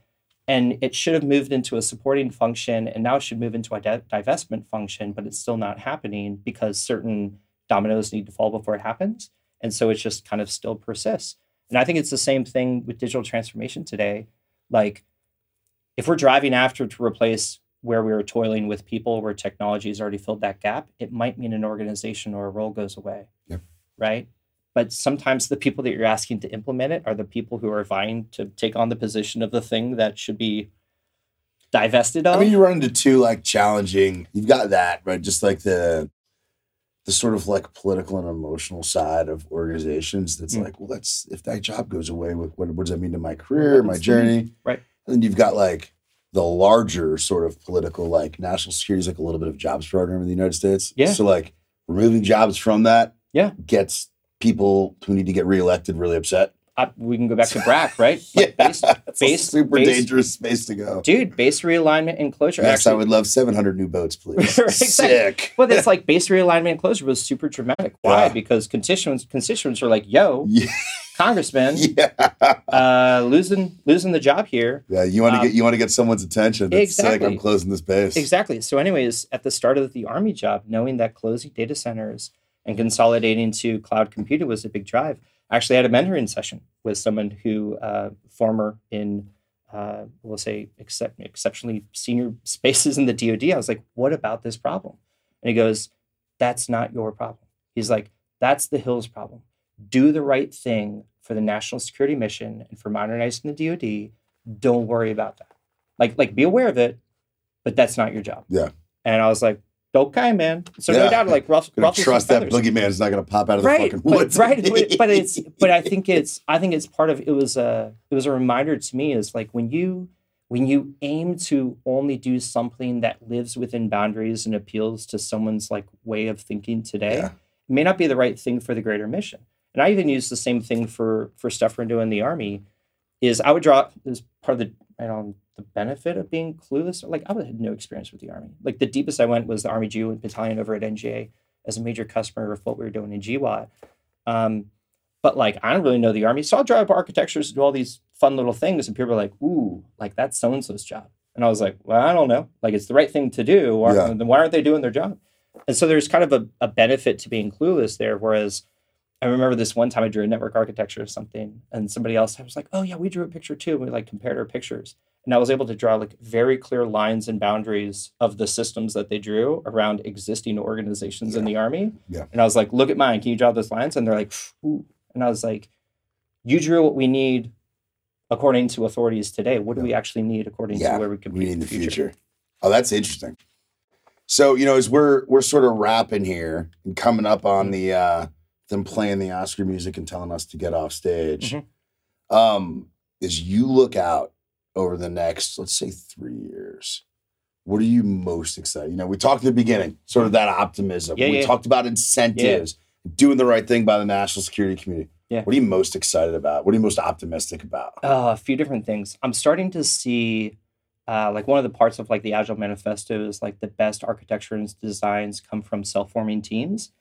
and 0.48 0.80
it 0.82 0.96
should 0.96 1.14
have 1.14 1.24
moved 1.24 1.54
into 1.54 1.78
a 1.78 1.82
supporting 1.82 2.32
function 2.32 2.88
and 2.88 3.04
now 3.04 3.16
it 3.18 3.22
should 3.22 3.40
move 3.40 3.54
into 3.54 3.76
a 3.76 3.80
di- 3.80 4.02
divestment 4.12 4.66
function 4.68 5.14
but 5.14 5.28
it's 5.28 5.38
still 5.38 5.58
not 5.58 5.78
happening 5.78 6.36
because 6.38 6.82
certain 6.82 7.38
dominoes 7.70 8.12
need 8.12 8.26
to 8.26 8.32
fall 8.32 8.50
before 8.50 8.74
it 8.74 8.82
happens 8.82 9.30
and 9.62 9.72
so 9.76 9.92
it 9.92 9.96
just 9.96 10.28
kind 10.28 10.42
of 10.42 10.50
still 10.50 10.74
persists 10.76 11.38
and 11.70 11.78
i 11.78 11.84
think 11.84 11.98
it's 11.98 12.10
the 12.10 12.18
same 12.18 12.44
thing 12.46 12.86
with 12.86 12.98
digital 12.98 13.24
transformation 13.24 13.84
today 13.84 14.28
like 14.70 15.04
if 15.98 16.08
we're 16.08 16.16
driving 16.16 16.54
after 16.54 16.88
to 16.88 17.04
replace 17.04 17.60
where 17.82 18.04
we 18.04 18.12
were 18.12 18.24
toiling 18.24 18.68
with 18.68 18.86
people 18.86 19.22
where 19.22 19.34
technology 19.34 19.90
has 19.90 20.02
already 20.02 20.18
filled 20.18 20.42
that 20.42 20.60
gap 20.60 20.90
it 21.00 21.12
might 21.12 21.38
mean 21.38 21.54
an 21.54 21.64
organization 21.66 22.34
or 22.34 22.46
a 22.48 22.50
role 22.50 22.72
goes 22.72 22.98
away 22.98 23.28
Yep. 23.48 23.62
right 23.98 24.28
but 24.76 24.94
sometimes 24.94 25.48
the 25.48 25.58
people 25.58 25.84
that 25.84 25.92
you're 25.94 26.06
asking 26.06 26.40
to 26.42 26.52
implement 26.52 26.94
it 26.94 27.04
are 27.06 27.16
the 27.16 27.24
people 27.24 27.58
who 27.58 27.70
are 27.72 27.84
vying 27.84 28.28
to 28.32 28.46
take 28.46 28.76
on 28.76 28.90
the 28.90 28.96
position 28.96 29.42
of 29.42 29.52
the 29.52 29.62
thing 29.62 29.96
that 29.96 30.18
should 30.20 30.38
be 30.38 30.70
divested 31.72 32.26
of. 32.26 32.38
I 32.38 32.40
mean, 32.40 32.52
you 32.52 32.60
run 32.60 32.74
into 32.74 32.90
two 32.90 33.18
like 33.18 33.44
challenging. 33.44 34.28
You've 34.34 34.48
got 34.48 34.70
that, 34.70 35.02
right? 35.06 35.22
Just 35.22 35.44
like 35.44 35.60
the 35.60 36.10
the 37.10 37.14
sort 37.14 37.34
of 37.34 37.48
like 37.48 37.74
political 37.74 38.20
and 38.20 38.28
emotional 38.30 38.84
side 38.84 39.30
of 39.30 39.48
organizations. 39.52 40.38
That's 40.38 40.56
Mm. 40.56 40.64
like, 40.66 40.80
well, 40.80 40.88
that's 40.88 41.28
if 41.32 41.42
that 41.44 41.62
job 41.62 41.90
goes 41.90 42.08
away, 42.08 42.36
what, 42.36 42.56
what, 42.56 42.76
does 42.86 42.90
that 42.92 43.02
mean 43.02 43.14
to 43.14 43.18
my 43.18 43.34
career, 43.34 43.82
my 43.82 43.94
That's 43.94 44.00
the- 44.00 44.04
journey? 44.06 44.54
right. 44.64 44.80
And 45.08 45.16
then 45.16 45.22
you've 45.24 45.36
got 45.36 45.56
like 45.56 45.92
the 46.34 46.44
larger 46.44 47.18
sort 47.18 47.48
of 47.48 47.60
political, 47.66 48.08
like 48.10 48.40
national 48.40 48.74
security 48.74 49.00
is 49.00 49.08
like 49.08 49.18
a 49.18 49.24
little 49.24 49.40
bit 49.40 49.48
of 49.48 49.58
jobs 49.58 49.88
program 49.88 50.20
in 50.22 50.26
the 50.28 50.34
United 50.34 50.54
States. 50.54 50.94
Yeah. 50.96 51.12
So 51.14 51.26
like 51.26 51.54
removing 51.88 52.22
jobs 52.22 52.56
from 52.58 52.84
that, 52.84 53.16
Yeah. 53.34 53.54
gets 53.66 54.12
people 54.40 54.96
who 55.08 55.16
need 55.16 55.26
to 55.26 55.34
get 55.34 55.48
reelected 55.48 55.98
really 55.98 56.16
upset. 56.16 56.54
I, 56.80 56.90
we 56.98 57.18
can 57.18 57.28
go 57.28 57.36
back 57.36 57.50
to 57.50 57.60
BRAC, 57.60 58.00
right? 58.00 58.24
Like 58.36 58.56
base, 58.58 58.82
that's 58.82 59.20
base- 59.20 59.44
super 59.50 59.76
base- 59.78 59.88
dangerous 59.88 60.34
space 60.34 60.66
to 60.68 60.76
go. 60.76 61.02
dude, 61.02 61.36
base 61.36 61.62
realignment 61.62 62.16
and 62.20 62.32
closure. 62.32 62.62
Yes, 62.62 62.88
I 62.88 62.94
would 62.94 63.10
love 63.10 63.28
700 63.28 63.78
new 63.78 63.88
boats, 63.88 64.16
please. 64.24 64.58
Exactly. 64.58 64.74
Sick. 64.88 65.54
but 65.58 65.72
it's 65.72 65.86
like 65.88 66.06
base 66.06 66.30
realignment 66.30 66.72
and 66.72 66.80
closure 66.80 67.06
was 67.06 67.22
super 67.22 67.50
dramatic. 67.50 67.96
Why? 68.02 68.26
Yeah. 68.28 68.34
Because 68.34 68.68
constituents 68.68 69.26
constituents 69.26 69.82
are 69.84 69.88
like, 69.88 70.06
"Yo, 70.08 70.46
Yeah. 70.48 70.72
congressman, 71.18 71.76
Yeah. 71.98 72.12
uh, 72.72 73.26
losing 73.28 73.78
losing 73.86 74.12
the 74.14 74.20
job 74.20 74.48
here." 74.48 74.86
Yeah. 74.90 75.04
You 75.04 75.22
want 75.22 75.34
to 75.36 75.40
Um, 75.40 75.46
get 75.48 75.54
you 75.54 75.64
want 75.64 75.74
to 75.74 75.78
get 75.78 75.92
someone's 75.92 76.24
attention. 76.24 76.70
That's 76.70 76.96
sick. 76.96 77.06
exactly. 77.06 77.28
I'm 77.28 77.38
closing 77.38 77.70
this 77.70 77.82
base. 77.82 78.16
Exactly. 78.16 78.62
So, 78.62 78.78
anyways, 78.78 79.28
at 79.32 79.44
the 79.44 79.52
start 79.52 79.78
of 79.78 79.92
the 79.94 80.06
Army 80.06 80.34
job, 80.34 80.64
knowing 80.68 80.98
that 80.98 81.14
closing 81.14 81.52
data 81.52 81.76
centers 81.76 82.32
and 82.66 82.78
consolidating 82.78 83.52
to 83.52 83.80
cloud 83.80 84.12
computing 84.12 84.48
was 84.48 84.64
a 84.66 84.70
big 84.70 84.86
drive, 84.86 85.18
actually 85.58 85.78
had 85.78 85.86
a 85.86 85.90
mentoring 85.90 86.30
session 86.30 86.62
with 86.84 86.98
someone 86.98 87.32
who, 87.44 87.78
uh, 87.78 88.12
former 88.30 88.78
in, 88.92 89.30
uh, 89.74 90.04
we'll 90.22 90.38
say, 90.38 90.70
excep- 90.78 91.16
exceptionally 91.20 91.86
senior 91.94 92.34
spaces 92.44 92.98
in 92.98 93.06
the 93.06 93.14
DoD. 93.14 93.52
I 93.52 93.58
was 93.58 93.68
like, 93.68 93.84
what 93.94 94.14
about 94.14 94.44
this 94.44 94.58
problem? 94.58 94.98
And 95.42 95.50
he 95.50 95.56
goes, 95.56 95.90
that's 96.40 96.70
not 96.70 96.94
your 96.94 97.12
problem. 97.12 97.48
He's 97.76 97.90
like, 97.90 98.12
that's 98.40 98.68
the 98.68 98.78
Hills 98.78 99.08
problem. 99.08 99.42
Do 99.90 100.12
the 100.12 100.22
right 100.22 100.54
thing 100.54 101.06
for 101.22 101.34
the 101.34 101.42
national 101.42 101.80
security 101.80 102.16
mission 102.16 102.66
and 102.70 102.80
for 102.80 102.90
modernizing 102.90 103.54
the 103.54 103.68
DoD. 103.68 104.12
Don't 104.60 104.88
worry 104.88 105.12
about 105.12 105.38
that. 105.38 105.52
Like, 105.98 106.18
like 106.18 106.34
be 106.34 106.44
aware 106.44 106.68
of 106.68 106.78
it, 106.78 106.98
but 107.64 107.76
that's 107.76 107.98
not 107.98 108.14
your 108.14 108.24
job. 108.24 108.46
Yeah. 108.50 108.70
And 109.06 109.22
I 109.22 109.28
was 109.28 109.42
like, 109.42 109.62
okay, 109.96 110.32
man. 110.34 110.64
So 110.80 110.92
Yeah. 110.92 111.06
no 111.06 111.10
doubt, 111.10 111.28
like 111.28 111.48
ruff, 111.50 111.70
ruffle 111.76 111.96
some 111.96 112.04
trust 112.04 112.28
that 112.30 112.50
feathers. 112.52 112.68
is 112.86 113.00
not 113.00 113.10
gonna 113.10 113.24
pop 113.24 113.50
out 113.50 113.58
of 113.58 113.64
the 113.64 113.68
right, 113.68 113.92
fucking 113.92 114.00
but, 114.00 114.18
woods. 114.18 114.38
right. 114.38 114.62
But, 114.64 114.98
but 114.98 115.10
it's, 115.10 115.40
but 115.60 115.70
I 115.72 115.82
think 115.82 116.10
it's, 116.10 116.42
I 116.48 116.60
think 116.60 116.74
it's 116.74 116.88
part 116.88 117.10
of. 117.10 117.22
It 117.22 117.32
was 117.32 117.58
a, 117.58 117.94
it 118.12 118.16
was 118.16 118.26
a 118.26 118.32
reminder 118.32 118.78
to 118.78 118.96
me 118.96 119.14
is 119.14 119.34
like 119.36 119.50
when 119.52 119.70
you, 119.70 120.10
when 120.48 120.66
you 120.68 120.96
aim 121.04 121.38
to 121.38 121.78
only 121.86 122.18
do 122.18 122.40
something 122.40 123.02
that 123.02 123.18
lives 123.30 123.56
within 123.56 123.88
boundaries 123.90 124.46
and 124.46 124.56
appeals 124.56 125.06
to 125.08 125.20
someone's 125.20 125.70
like 125.70 125.86
way 126.04 126.28
of 126.28 126.40
thinking 126.42 126.82
today, 126.84 127.18
Yeah. 127.18 127.26
it 127.28 127.34
may 127.70 127.84
not 127.84 127.98
be 127.98 128.08
the 128.08 128.16
right 128.16 128.40
thing 128.40 128.60
for 128.60 128.74
the 128.74 128.82
greater 128.82 129.08
mission. 129.08 129.42
And 129.76 129.84
I 129.84 129.92
even 129.92 130.10
use 130.10 130.30
the 130.30 130.36
same 130.36 130.62
thing 130.62 130.88
for 130.88 131.32
for 131.38 131.50
stuff 131.52 131.78
we're 131.78 131.86
doing 131.86 132.04
in 132.04 132.10
the 132.10 132.22
army. 132.22 132.64
Is 133.22 133.40
I 133.42 133.52
would 133.52 133.62
draw 133.64 133.90
as 134.06 134.24
part 134.42 134.54
of 134.54 134.60
the 134.60 134.72
I 135.00 135.08
don't 135.08 135.36
the 135.56 135.64
benefit 135.64 136.18
of 136.18 136.32
being 136.32 136.54
clueless. 136.56 137.08
Like 137.08 137.24
I 137.28 137.34
had 137.34 137.60
no 137.60 137.74
experience 137.74 138.12
with 138.12 138.22
the 138.22 138.30
army. 138.32 138.52
Like 138.64 138.80
the 138.80 138.86
deepest 138.86 139.20
I 139.20 139.26
went 139.26 139.48
was 139.48 139.64
the 139.64 139.70
Army 139.70 139.88
GU 139.88 140.16
battalion 140.16 140.60
over 140.60 140.74
at 140.74 140.82
NGA 140.82 141.30
as 141.66 141.78
a 141.78 141.82
major 141.82 142.06
customer 142.06 142.52
of 142.52 142.66
what 142.66 142.78
we 142.78 142.86
were 142.86 142.92
doing 142.92 143.12
in 143.12 143.22
GWAT. 143.22 143.68
Um, 144.26 144.66
but 145.22 145.36
like 145.38 145.58
I 145.62 145.74
don't 145.74 145.84
really 145.84 145.98
know 145.98 146.14
the 146.14 146.26
army, 146.26 146.44
so 146.44 146.58
I'll 146.58 146.74
up 146.74 146.90
architectures 146.90 147.50
and 147.50 147.56
do 147.56 147.62
all 147.62 147.72
these 147.72 148.00
fun 148.14 148.38
little 148.38 148.54
things, 148.54 148.88
and 148.88 148.96
people 148.96 149.12
are 149.12 149.18
like, 149.18 149.34
"Ooh, 149.42 149.84
like 150.00 150.16
that's 150.16 150.40
so 150.40 150.54
and 150.54 150.64
so's 150.64 150.84
job," 150.84 151.10
and 151.36 151.44
I 151.44 151.50
was 151.50 151.60
like, 151.60 151.78
"Well, 151.84 152.02
I 152.02 152.14
don't 152.14 152.30
know. 152.30 152.48
Like 152.62 152.74
it's 152.74 152.86
the 152.86 152.94
right 152.94 153.12
thing 153.12 153.30
to 153.32 153.44
do. 153.44 153.76
Why, 153.76 153.96
Yeah. 153.96 154.14
Then 154.14 154.28
why 154.28 154.40
aren't 154.40 154.54
they 154.54 154.62
doing 154.62 154.82
their 154.82 154.92
job?" 154.92 155.18
And 155.68 155.76
so 155.76 155.88
there's 155.88 156.08
kind 156.08 156.24
of 156.24 156.32
a, 156.32 156.48
a 156.62 156.68
benefit 156.70 157.20
to 157.20 157.30
being 157.30 157.52
clueless 157.52 157.98
there. 157.98 158.18
Whereas 158.18 158.64
I 159.22 159.26
remember 159.26 159.56
this 159.56 159.76
one 159.76 159.90
time 159.90 160.04
I 160.04 160.08
drew 160.08 160.24
a 160.24 160.28
network 160.28 160.56
architecture 160.56 161.02
or 161.04 161.06
something, 161.08 161.62
and 161.72 161.92
somebody 161.92 162.16
else 162.16 162.40
I 162.40 162.44
was 162.44 162.56
like, 162.56 162.68
"Oh 162.72 162.84
yeah, 162.84 162.96
we 162.96 163.10
drew 163.10 163.24
a 163.24 163.28
picture 163.28 163.56
too." 163.56 163.72
And 163.72 163.82
we 163.82 163.90
like 163.90 164.08
compared 164.08 164.38
our 164.38 164.46
pictures, 164.46 164.96
and 165.26 165.34
I 165.34 165.38
was 165.38 165.50
able 165.50 165.66
to 165.66 165.76
draw 165.76 165.96
like 165.96 166.18
very 166.22 166.58
clear 166.58 166.86
lines 166.86 167.28
and 167.28 167.38
boundaries 167.40 168.12
of 168.22 168.38
the 168.38 168.48
systems 168.48 168.94
that 168.94 169.10
they 169.10 169.18
drew 169.18 169.62
around 169.66 170.02
existing 170.06 170.58
organizations 170.58 171.36
in 171.36 171.44
the 171.44 171.58
army. 171.58 171.92
Yeah. 172.08 172.26
And 172.32 172.40
I 172.42 172.46
was 172.46 172.56
like, 172.56 172.72
"Look 172.72 172.90
at 172.90 172.96
mine. 172.98 173.20
Can 173.20 173.32
you 173.32 173.38
draw 173.38 173.52
those 173.52 173.72
lines?" 173.72 173.98
And 173.98 174.08
they're 174.08 174.16
like, 174.16 174.32
"Ooh." 174.66 174.86
And 175.14 175.22
I 175.24 175.28
was 175.28 175.44
like, 175.44 175.68
"You 176.46 176.60
drew 176.60 176.82
what 176.84 176.96
we 176.96 177.08
need." 177.08 177.52
According 178.32 178.68
to 178.70 178.86
authorities 178.86 179.32
today, 179.32 179.58
what 179.58 179.74
do 179.74 179.82
Yeah. 179.82 179.86
we 179.86 179.94
actually 179.96 180.22
need 180.22 180.46
according 180.46 180.78
Yeah, 180.80 180.94
to 180.94 181.00
where 181.00 181.10
we 181.10 181.16
we 181.32 181.40
be 181.40 181.46
in 181.48 181.54
in 181.54 181.60
the 181.62 181.66
future. 181.68 182.14
Oh, 182.62 182.70
that's 182.70 182.92
interesting. 182.92 183.36
So 184.28 184.54
you 184.54 184.66
know, 184.66 184.76
as 184.76 184.88
we're 184.88 185.26
we're 185.26 185.42
sort 185.42 185.66
of 185.66 185.74
wrapping 185.78 186.26
here 186.26 186.70
and 186.86 186.96
coming 186.96 187.26
up 187.26 187.44
on 187.44 187.72
the 187.72 187.92
uh 187.94 188.28
them 188.70 188.84
playing 188.84 189.20
the 189.20 189.32
Oscar 189.32 189.66
music 189.66 189.98
and 189.98 190.08
telling 190.08 190.32
us 190.32 190.46
to 190.46 190.58
get 190.58 190.74
off 190.74 190.94
stage, 190.94 191.52
Mhm. 191.52 192.36
um, 192.36 192.88
as 193.22 193.42
you 193.42 193.66
look 193.66 193.96
out 193.96 194.32
over 194.76 194.96
the 194.96 195.10
next, 195.10 195.58
let's 195.60 195.76
say, 195.76 195.90
three 195.90 196.36
years, 196.38 197.04
what 197.66 197.82
are 197.82 197.86
you 197.86 198.04
most 198.04 198.58
excited? 198.58 198.92
You 198.92 198.98
know, 198.98 199.08
we 199.08 199.18
talked 199.18 199.44
at 199.44 199.46
the 199.46 199.52
beginning, 199.52 199.98
sort 200.06 200.26
of 200.26 200.32
that 200.32 200.48
optimism. 200.48 201.18
Yeah, 201.18 201.30
we 201.30 201.40
yeah. 201.40 201.46
talked 201.46 201.66
about 201.66 201.86
incentives, 201.86 202.78
doing 203.16 203.38
the 203.38 203.46
right 203.46 203.68
thing 203.68 203.86
by 203.86 203.98
the 203.98 204.06
national 204.06 204.44
security 204.44 204.82
community. 204.82 205.10
Yeah. 205.30 205.44
What 205.44 205.54
are 205.54 205.56
you 205.56 205.62
most 205.64 205.96
excited 205.96 206.34
about? 206.34 206.66
What 206.66 206.72
are 206.74 206.78
you 206.78 206.82
most 206.82 206.98
optimistic 206.98 207.64
about? 207.64 207.94
Uh, 208.04 208.32
a 208.34 208.38
few 208.38 208.56
different 208.56 208.86
things. 208.86 209.18
I'm 209.22 209.34
starting 209.34 209.70
to 209.72 209.84
see, 209.84 210.58
uh, 211.08 211.32
like 211.32 211.48
one 211.48 211.58
of 211.60 211.64
the 211.64 211.70
parts 211.70 212.00
of 212.00 212.10
like 212.10 212.24
the 212.24 212.34
Agile 212.34 212.56
Manifesto 212.58 213.28
is 213.28 213.42
like 213.42 213.60
the 213.60 213.68
best 213.68 214.04
architecture 214.04 214.56
and 214.56 214.80
designs 214.80 215.40
come 215.40 215.62
from 215.62 215.84
self-forming 215.84 216.42
teams. 216.42 216.92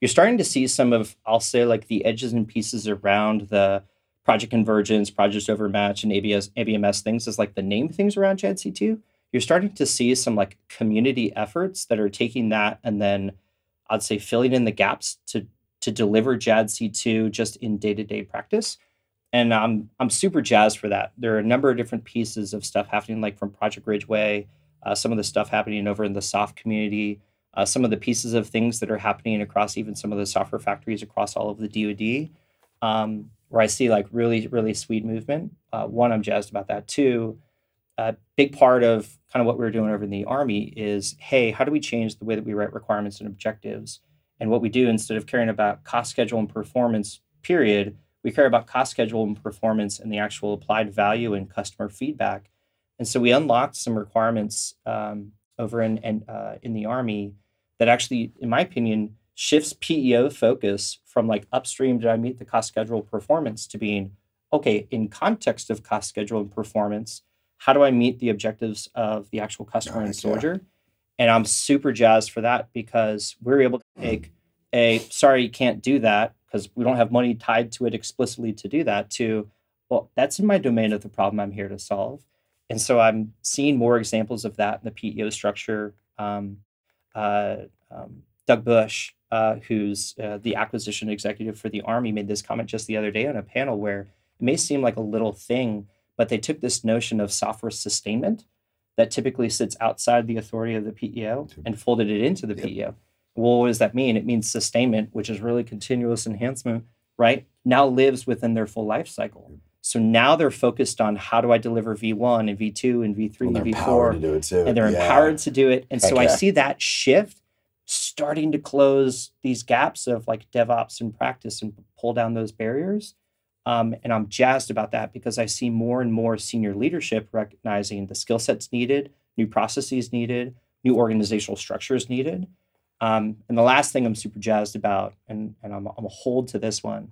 You're 0.00 0.08
starting 0.08 0.38
to 0.38 0.44
see 0.44 0.66
some 0.66 0.92
of, 0.92 1.16
I'll 1.26 1.40
say, 1.40 1.64
like 1.64 1.88
the 1.88 2.04
edges 2.04 2.32
and 2.32 2.48
pieces 2.48 2.88
around 2.88 3.42
the 3.48 3.82
project 4.24 4.50
convergence, 4.50 5.10
project 5.10 5.48
overmatch, 5.50 6.02
and 6.02 6.12
ABS, 6.12 6.50
ABMS 6.56 7.02
things 7.02 7.28
as 7.28 7.38
like 7.38 7.54
the 7.54 7.62
name 7.62 7.88
things 7.88 8.16
around 8.16 8.38
JADC2. 8.38 8.98
You're 9.32 9.40
starting 9.40 9.72
to 9.74 9.86
see 9.86 10.14
some 10.14 10.34
like 10.34 10.58
community 10.68 11.34
efforts 11.36 11.84
that 11.86 12.00
are 12.00 12.08
taking 12.08 12.48
that 12.48 12.80
and 12.82 13.00
then 13.00 13.32
I'd 13.88 14.02
say 14.02 14.18
filling 14.18 14.52
in 14.52 14.64
the 14.64 14.70
gaps 14.70 15.18
to 15.28 15.46
to 15.80 15.90
deliver 15.90 16.36
JADC2 16.36 17.30
just 17.30 17.56
in 17.56 17.78
day-to-day 17.78 18.22
practice 18.24 18.76
and 19.32 19.54
I'm 19.54 19.90
I'm 19.98 20.10
super 20.10 20.42
jazzed 20.42 20.78
for 20.78 20.88
that. 20.88 21.12
There 21.16 21.34
are 21.34 21.38
a 21.38 21.44
number 21.44 21.70
of 21.70 21.76
different 21.76 22.04
pieces 22.04 22.52
of 22.52 22.64
stuff 22.64 22.88
happening, 22.88 23.20
like 23.20 23.38
from 23.38 23.50
Project 23.50 23.86
Ridgeway, 23.86 24.48
uh, 24.82 24.94
some 24.94 25.12
of 25.12 25.18
the 25.18 25.24
stuff 25.24 25.48
happening 25.48 25.86
over 25.86 26.04
in 26.04 26.12
the 26.12 26.22
soft 26.22 26.56
community, 26.56 27.20
uh, 27.54 27.64
some 27.64 27.84
of 27.84 27.90
the 27.90 27.96
pieces 27.96 28.34
of 28.34 28.48
things 28.48 28.80
that 28.80 28.90
are 28.90 28.98
happening 28.98 29.42
across 29.42 29.76
even 29.76 29.94
some 29.94 30.12
of 30.12 30.18
the 30.18 30.26
software 30.26 30.58
factories 30.58 31.02
across 31.02 31.36
all 31.36 31.50
of 31.50 31.58
the 31.58 31.68
DoD, 31.68 32.30
um, 32.82 33.30
where 33.48 33.62
I 33.62 33.66
see 33.66 33.90
like 33.90 34.06
really, 34.12 34.46
really 34.46 34.74
sweet 34.74 35.04
movement. 35.04 35.54
Uh, 35.72 35.86
one, 35.86 36.12
I'm 36.12 36.22
jazzed 36.22 36.50
about 36.50 36.68
that. 36.68 36.86
Two, 36.86 37.38
a 37.98 38.16
big 38.36 38.56
part 38.56 38.82
of 38.82 39.18
kind 39.32 39.40
of 39.40 39.46
what 39.46 39.58
we 39.58 39.66
are 39.66 39.70
doing 39.70 39.90
over 39.90 40.04
in 40.04 40.10
the 40.10 40.24
Army 40.24 40.72
is 40.76 41.16
hey, 41.18 41.50
how 41.50 41.64
do 41.64 41.72
we 41.72 41.80
change 41.80 42.16
the 42.16 42.24
way 42.24 42.34
that 42.34 42.44
we 42.44 42.54
write 42.54 42.72
requirements 42.72 43.18
and 43.18 43.28
objectives? 43.28 44.00
And 44.38 44.48
what 44.50 44.62
we 44.62 44.70
do 44.70 44.88
instead 44.88 45.16
of 45.16 45.26
caring 45.26 45.50
about 45.50 45.84
cost, 45.84 46.10
schedule, 46.10 46.38
and 46.38 46.48
performance, 46.48 47.20
period, 47.42 47.98
we 48.22 48.30
care 48.30 48.46
about 48.46 48.66
cost, 48.66 48.90
schedule, 48.90 49.24
and 49.24 49.42
performance 49.42 49.98
and 49.98 50.12
the 50.12 50.18
actual 50.18 50.54
applied 50.54 50.94
value 50.94 51.34
and 51.34 51.50
customer 51.50 51.88
feedback. 51.88 52.50
And 52.98 53.08
so 53.08 53.20
we 53.20 53.32
unlocked 53.32 53.76
some 53.76 53.98
requirements 53.98 54.74
um, 54.86 55.32
over 55.58 55.82
in, 55.82 55.98
in, 55.98 56.24
uh, 56.28 56.56
in 56.62 56.72
the 56.72 56.86
Army 56.86 57.34
that 57.80 57.88
actually, 57.88 58.30
in 58.38 58.50
my 58.50 58.60
opinion, 58.60 59.16
shifts 59.34 59.74
PEO 59.80 60.28
focus 60.28 60.98
from 61.06 61.26
like 61.26 61.46
upstream, 61.50 61.98
did 61.98 62.10
I 62.10 62.18
meet 62.18 62.38
the 62.38 62.44
cost, 62.44 62.68
schedule, 62.68 63.00
performance 63.00 63.66
to 63.68 63.78
being, 63.78 64.12
okay, 64.52 64.86
in 64.90 65.08
context 65.08 65.70
of 65.70 65.82
cost, 65.82 66.10
schedule, 66.10 66.42
and 66.42 66.54
performance, 66.54 67.22
how 67.56 67.72
do 67.72 67.82
I 67.82 67.90
meet 67.90 68.18
the 68.18 68.28
objectives 68.28 68.90
of 68.94 69.30
the 69.30 69.40
actual 69.40 69.64
customer 69.64 70.02
and 70.02 70.14
soldier? 70.14 70.60
Yeah. 70.60 70.68
And 71.18 71.30
I'm 71.30 71.46
super 71.46 71.90
jazzed 71.90 72.30
for 72.30 72.42
that 72.42 72.68
because 72.74 73.34
we're 73.42 73.62
able 73.62 73.78
to 73.78 73.84
mm. 73.98 74.02
take 74.02 74.32
a 74.74 74.98
sorry, 75.10 75.42
you 75.42 75.50
can't 75.50 75.82
do 75.82 76.00
that 76.00 76.34
because 76.46 76.68
we 76.74 76.84
don't 76.84 76.96
have 76.96 77.10
money 77.10 77.34
tied 77.34 77.72
to 77.72 77.86
it 77.86 77.94
explicitly 77.94 78.52
to 78.52 78.68
do 78.68 78.84
that, 78.84 79.08
to, 79.12 79.48
well, 79.88 80.10
that's 80.16 80.38
in 80.38 80.44
my 80.44 80.58
domain 80.58 80.92
of 80.92 81.00
the 81.00 81.08
problem 81.08 81.40
I'm 81.40 81.52
here 81.52 81.68
to 81.68 81.78
solve. 81.78 82.22
And 82.68 82.78
so 82.78 83.00
I'm 83.00 83.32
seeing 83.40 83.78
more 83.78 83.96
examples 83.96 84.44
of 84.44 84.56
that 84.56 84.80
in 84.80 84.84
the 84.84 84.90
PEO 84.90 85.30
structure. 85.30 85.94
Um, 86.18 86.58
um, 87.14 88.22
Doug 88.46 88.64
Bush, 88.64 89.12
uh, 89.30 89.56
who's 89.68 90.14
uh, 90.22 90.38
the 90.38 90.56
acquisition 90.56 91.08
executive 91.08 91.58
for 91.58 91.68
the 91.68 91.82
Army, 91.82 92.12
made 92.12 92.28
this 92.28 92.42
comment 92.42 92.68
just 92.68 92.86
the 92.86 92.96
other 92.96 93.10
day 93.10 93.26
on 93.26 93.36
a 93.36 93.42
panel 93.42 93.78
where 93.78 94.00
it 94.00 94.42
may 94.42 94.56
seem 94.56 94.82
like 94.82 94.96
a 94.96 95.00
little 95.00 95.32
thing, 95.32 95.86
but 96.16 96.28
they 96.28 96.38
took 96.38 96.60
this 96.60 96.84
notion 96.84 97.20
of 97.20 97.32
software 97.32 97.70
sustainment 97.70 98.44
that 98.96 99.10
typically 99.10 99.48
sits 99.48 99.76
outside 99.80 100.26
the 100.26 100.36
authority 100.36 100.74
of 100.74 100.84
the 100.84 100.92
PEO 100.92 101.48
and 101.64 101.80
folded 101.80 102.10
it 102.10 102.22
into 102.22 102.46
the 102.46 102.54
yep. 102.54 102.64
PEO. 102.64 102.94
Well, 103.36 103.60
what 103.60 103.68
does 103.68 103.78
that 103.78 103.94
mean? 103.94 104.16
It 104.16 104.26
means 104.26 104.50
sustainment, 104.50 105.10
which 105.12 105.30
is 105.30 105.40
really 105.40 105.64
continuous 105.64 106.26
enhancement, 106.26 106.84
right? 107.16 107.46
Now 107.64 107.86
lives 107.86 108.26
within 108.26 108.54
their 108.54 108.66
full 108.66 108.86
life 108.86 109.08
cycle. 109.08 109.58
So 109.90 109.98
now 109.98 110.36
they're 110.36 110.52
focused 110.52 111.00
on 111.00 111.16
how 111.16 111.40
do 111.40 111.50
I 111.50 111.58
deliver 111.58 111.96
V1 111.96 112.48
and 112.48 112.56
V2 112.56 113.04
and 113.04 113.16
V3 113.16 113.40
and, 113.40 113.56
and 113.56 113.74
V4. 113.74 114.12
And 114.68 114.76
they're 114.76 114.88
yeah. 114.88 115.02
empowered 115.02 115.38
to 115.38 115.50
do 115.50 115.68
it. 115.68 115.84
And 115.90 116.00
Heck 116.00 116.10
so 116.10 116.14
yeah. 116.14 116.22
I 116.22 116.26
see 116.28 116.52
that 116.52 116.80
shift 116.80 117.42
starting 117.86 118.52
to 118.52 118.58
close 118.60 119.32
these 119.42 119.64
gaps 119.64 120.06
of 120.06 120.28
like 120.28 120.48
DevOps 120.52 121.00
and 121.00 121.12
practice 121.18 121.60
and 121.60 121.72
pull 121.98 122.12
down 122.12 122.34
those 122.34 122.52
barriers. 122.52 123.16
Um, 123.66 123.96
and 124.04 124.12
I'm 124.12 124.28
jazzed 124.28 124.70
about 124.70 124.92
that 124.92 125.12
because 125.12 125.38
I 125.38 125.46
see 125.46 125.70
more 125.70 126.00
and 126.00 126.12
more 126.12 126.38
senior 126.38 126.72
leadership 126.72 127.28
recognizing 127.32 128.06
the 128.06 128.14
skill 128.14 128.38
sets 128.38 128.70
needed, 128.70 129.12
new 129.36 129.48
processes 129.48 130.12
needed, 130.12 130.54
new 130.84 130.94
organizational 130.94 131.56
structures 131.56 132.08
needed. 132.08 132.46
Um, 133.00 133.38
and 133.48 133.58
the 133.58 133.62
last 133.62 133.92
thing 133.92 134.06
I'm 134.06 134.14
super 134.14 134.38
jazzed 134.38 134.76
about, 134.76 135.14
and, 135.26 135.56
and 135.64 135.74
I'm, 135.74 135.88
I'm 135.98 136.04
a 136.04 136.08
hold 136.08 136.46
to 136.48 136.60
this 136.60 136.80
one, 136.80 137.10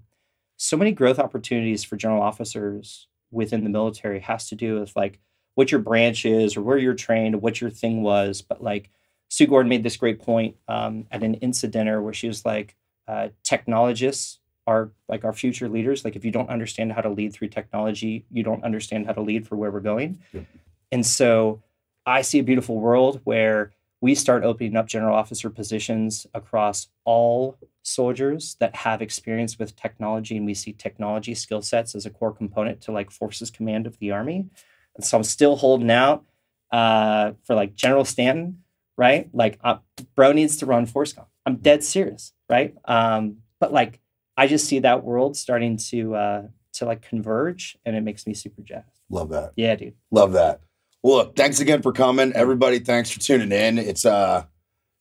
so 0.59 0.77
many 0.77 0.92
growth 0.92 1.18
opportunities 1.18 1.85
for 1.85 1.97
general 1.97 2.21
officers 2.21 3.07
within 3.31 3.64
the 3.64 3.71
military 3.71 4.21
has 4.21 4.49
to 4.49 4.55
do 4.55 4.79
with 4.81 4.94
like 4.97 5.18
what 5.55 5.71
your 5.71 5.81
branch 5.81 6.27
is 6.27 6.57
or 6.57 6.62
where 6.62 6.79
you're 6.79 6.94
trained, 6.94 7.40
what 7.40 7.61
your 7.61 7.71
thing 7.71 8.03
was. 8.03 8.42
But 8.42 8.62
like 8.62 8.90
Sue 9.29 9.47
Gordon 9.47 9.71
made 9.71 9.83
this 9.83 9.97
great 9.97 10.21
point 10.21 10.57
um, 10.66 11.07
at 11.11 11.23
an 11.23 11.35
incidenter 11.35 12.03
where 12.03 12.12
she 12.12 12.27
was 12.29 12.44
like, 12.44 12.77
uh, 13.07 13.29
technologists 13.42 14.40
are 14.66 14.90
like 15.09 15.25
our 15.25 15.33
future 15.33 15.68
leaders. 15.68 16.05
Like 16.05 16.16
if 16.16 16.25
you 16.25 16.31
don't 16.31 16.51
understand 16.51 16.92
how 16.92 17.01
to 17.01 17.09
lead 17.09 17.33
through 17.33 17.49
technology, 17.49 18.27
you 18.31 18.42
don't 18.42 18.64
understand 18.64 19.07
how 19.07 19.12
to 19.12 19.21
lead 19.23 19.47
for 19.47 19.57
where 19.57 19.71
we're 19.71 19.81
going. 19.81 20.18
Yep. 20.33 20.44
And 20.92 21.07
so 21.07 21.62
I 22.05 22.23
see 22.23 22.38
a 22.38 22.44
beautiful 22.44 22.77
world 22.77 23.21
where 23.25 23.73
we 24.01 24.14
start 24.14 24.44
opening 24.44 24.77
up 24.77 24.87
general 24.87 25.16
officer 25.16 25.51
positions 25.51 26.27
across 26.35 26.88
all 27.05 27.57
soldiers 27.88 28.57
that 28.61 28.74
have 28.77 29.03
experience 29.03 29.59
with 29.59 29.77
technology 29.77 30.37
and 30.37 30.46
we 30.46 30.55
see 30.55 30.72
technology 30.72 31.35
skill 31.35 31.62
sets 31.62 31.94
as 31.94 32.07
a 32.07 32.11
core 32.11 32.33
component 32.33 32.81
to 32.81 32.92
like 32.92 33.11
forces 33.11 33.51
command 33.51 33.87
of 33.87 33.98
the 33.98 34.11
army 34.11 34.46
and 34.94 35.05
so 35.05 35.16
i'm 35.16 35.24
still 35.24 35.57
holding 35.57 35.90
out 35.90 36.24
uh, 36.70 37.33
for 37.44 37.55
like 37.55 37.74
general 37.74 38.05
stanton 38.05 38.62
right 38.96 39.31
like 39.33 39.59
uh, 39.64 39.79
bro 40.14 40.33
needs 40.33 40.57
to 40.59 40.66
run 40.66 40.87
FORSCOM 40.87 41.27
i'm 41.46 41.57
dead 41.57 41.83
serious 41.83 42.33
right 42.48 42.74
um, 42.85 43.38
but 43.61 43.72
like 43.72 44.01
I 44.38 44.46
just 44.46 44.68
see 44.68 44.79
that 44.79 45.03
world 45.03 45.37
starting 45.37 45.77
to 45.88 46.14
uh, 46.14 46.42
to 46.74 46.85
like 46.85 47.03
converge, 47.03 47.77
and 47.85 47.96
it 47.96 48.03
makes 48.03 48.24
me 48.24 48.35
super 48.35 48.62
jazzed. 48.62 49.01
Love 49.11 49.31
that. 49.31 49.53
Yeah, 49.57 49.74
dude. 49.74 49.94
Love 50.12 50.33
that. 50.35 50.61
Well, 51.03 51.16
look, 51.16 51.37
thanks 51.37 51.59
again 51.59 51.83
for 51.83 51.92
coming, 51.92 52.33
everybody. 52.35 52.79
Thanks 52.79 53.11
for 53.11 53.18
tuning 53.18 53.51
in. 53.51 53.79
It's 53.79 54.07
uh, 54.07 54.44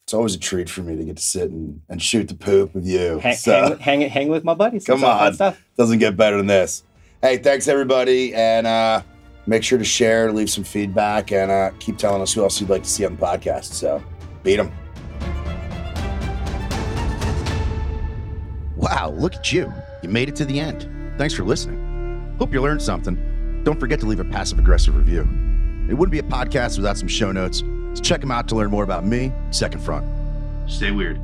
it's 0.08 0.14
always 0.14 0.36
a 0.36 0.40
treat 0.40 0.70
for 0.70 0.84
me 0.84 0.96
to 0.96 1.04
get 1.04 1.18
to 1.18 1.22
sit 1.22 1.52
and, 1.52 1.82
and 1.90 2.02
shoot 2.02 2.30
the 2.30 2.34
poop 2.34 2.74
with 2.74 2.86
you. 2.86 3.20
Hang, 3.20 3.36
so, 3.36 3.76
hang, 3.76 4.00
hang, 4.00 4.10
hang 4.10 4.28
with 4.30 4.46
my 4.46 4.54
buddies. 4.54 4.86
Come 4.86 5.04
on, 5.04 5.36
doesn't 5.76 6.00
get 6.00 6.16
better 6.16 6.38
than 6.38 6.48
this. 6.48 6.86
Hey, 7.22 7.36
thanks 7.36 7.68
everybody, 7.68 8.34
and 8.34 8.66
uh, 8.66 9.02
make 9.48 9.64
sure 9.66 9.78
to 9.78 9.84
share, 9.84 10.32
leave 10.32 10.50
some 10.50 10.64
feedback, 10.64 11.34
and 11.34 11.52
uh, 11.52 11.72
keep 11.80 11.98
telling 11.98 12.22
us 12.22 12.32
who 12.32 12.42
else 12.42 12.62
you'd 12.62 12.70
like 12.70 12.84
to 12.84 12.90
see 12.90 13.04
on 13.04 13.18
the 13.18 13.22
podcast. 13.22 13.66
So, 13.66 14.02
beat 14.44 14.56
them. 14.56 14.72
Wow, 18.78 19.14
look 19.18 19.36
at 19.36 19.52
you. 19.52 19.74
You 20.04 20.08
made 20.08 20.30
it 20.30 20.38
to 20.38 20.46
the 20.46 20.58
end. 20.58 20.90
Thanks 21.18 21.34
for 21.34 21.44
listening. 21.44 22.34
Hope 22.40 22.54
you 22.54 22.62
learned 22.62 22.82
something. 22.82 23.62
Don't 23.66 23.78
forget 23.78 24.00
to 24.00 24.06
leave 24.06 24.22
a 24.22 24.26
passive 24.26 24.58
aggressive 24.58 24.96
review. 24.96 25.28
It 25.90 25.96
wouldn't 25.96 26.14
be 26.14 26.20
a 26.20 26.24
podcast 26.24 26.78
without 26.78 26.98
some 26.98 27.10
show 27.10 27.34
notes, 27.34 27.62
so 27.98 28.04
check 28.04 28.22
them 28.22 28.32
out 28.32 28.48
to 28.50 28.56
learn 28.56 28.70
more 28.70 28.84
about 28.84 29.06
me, 29.06 29.32
Second 29.52 29.82
Front. 29.82 30.06
Stay 30.68 30.92
weird. 30.92 31.20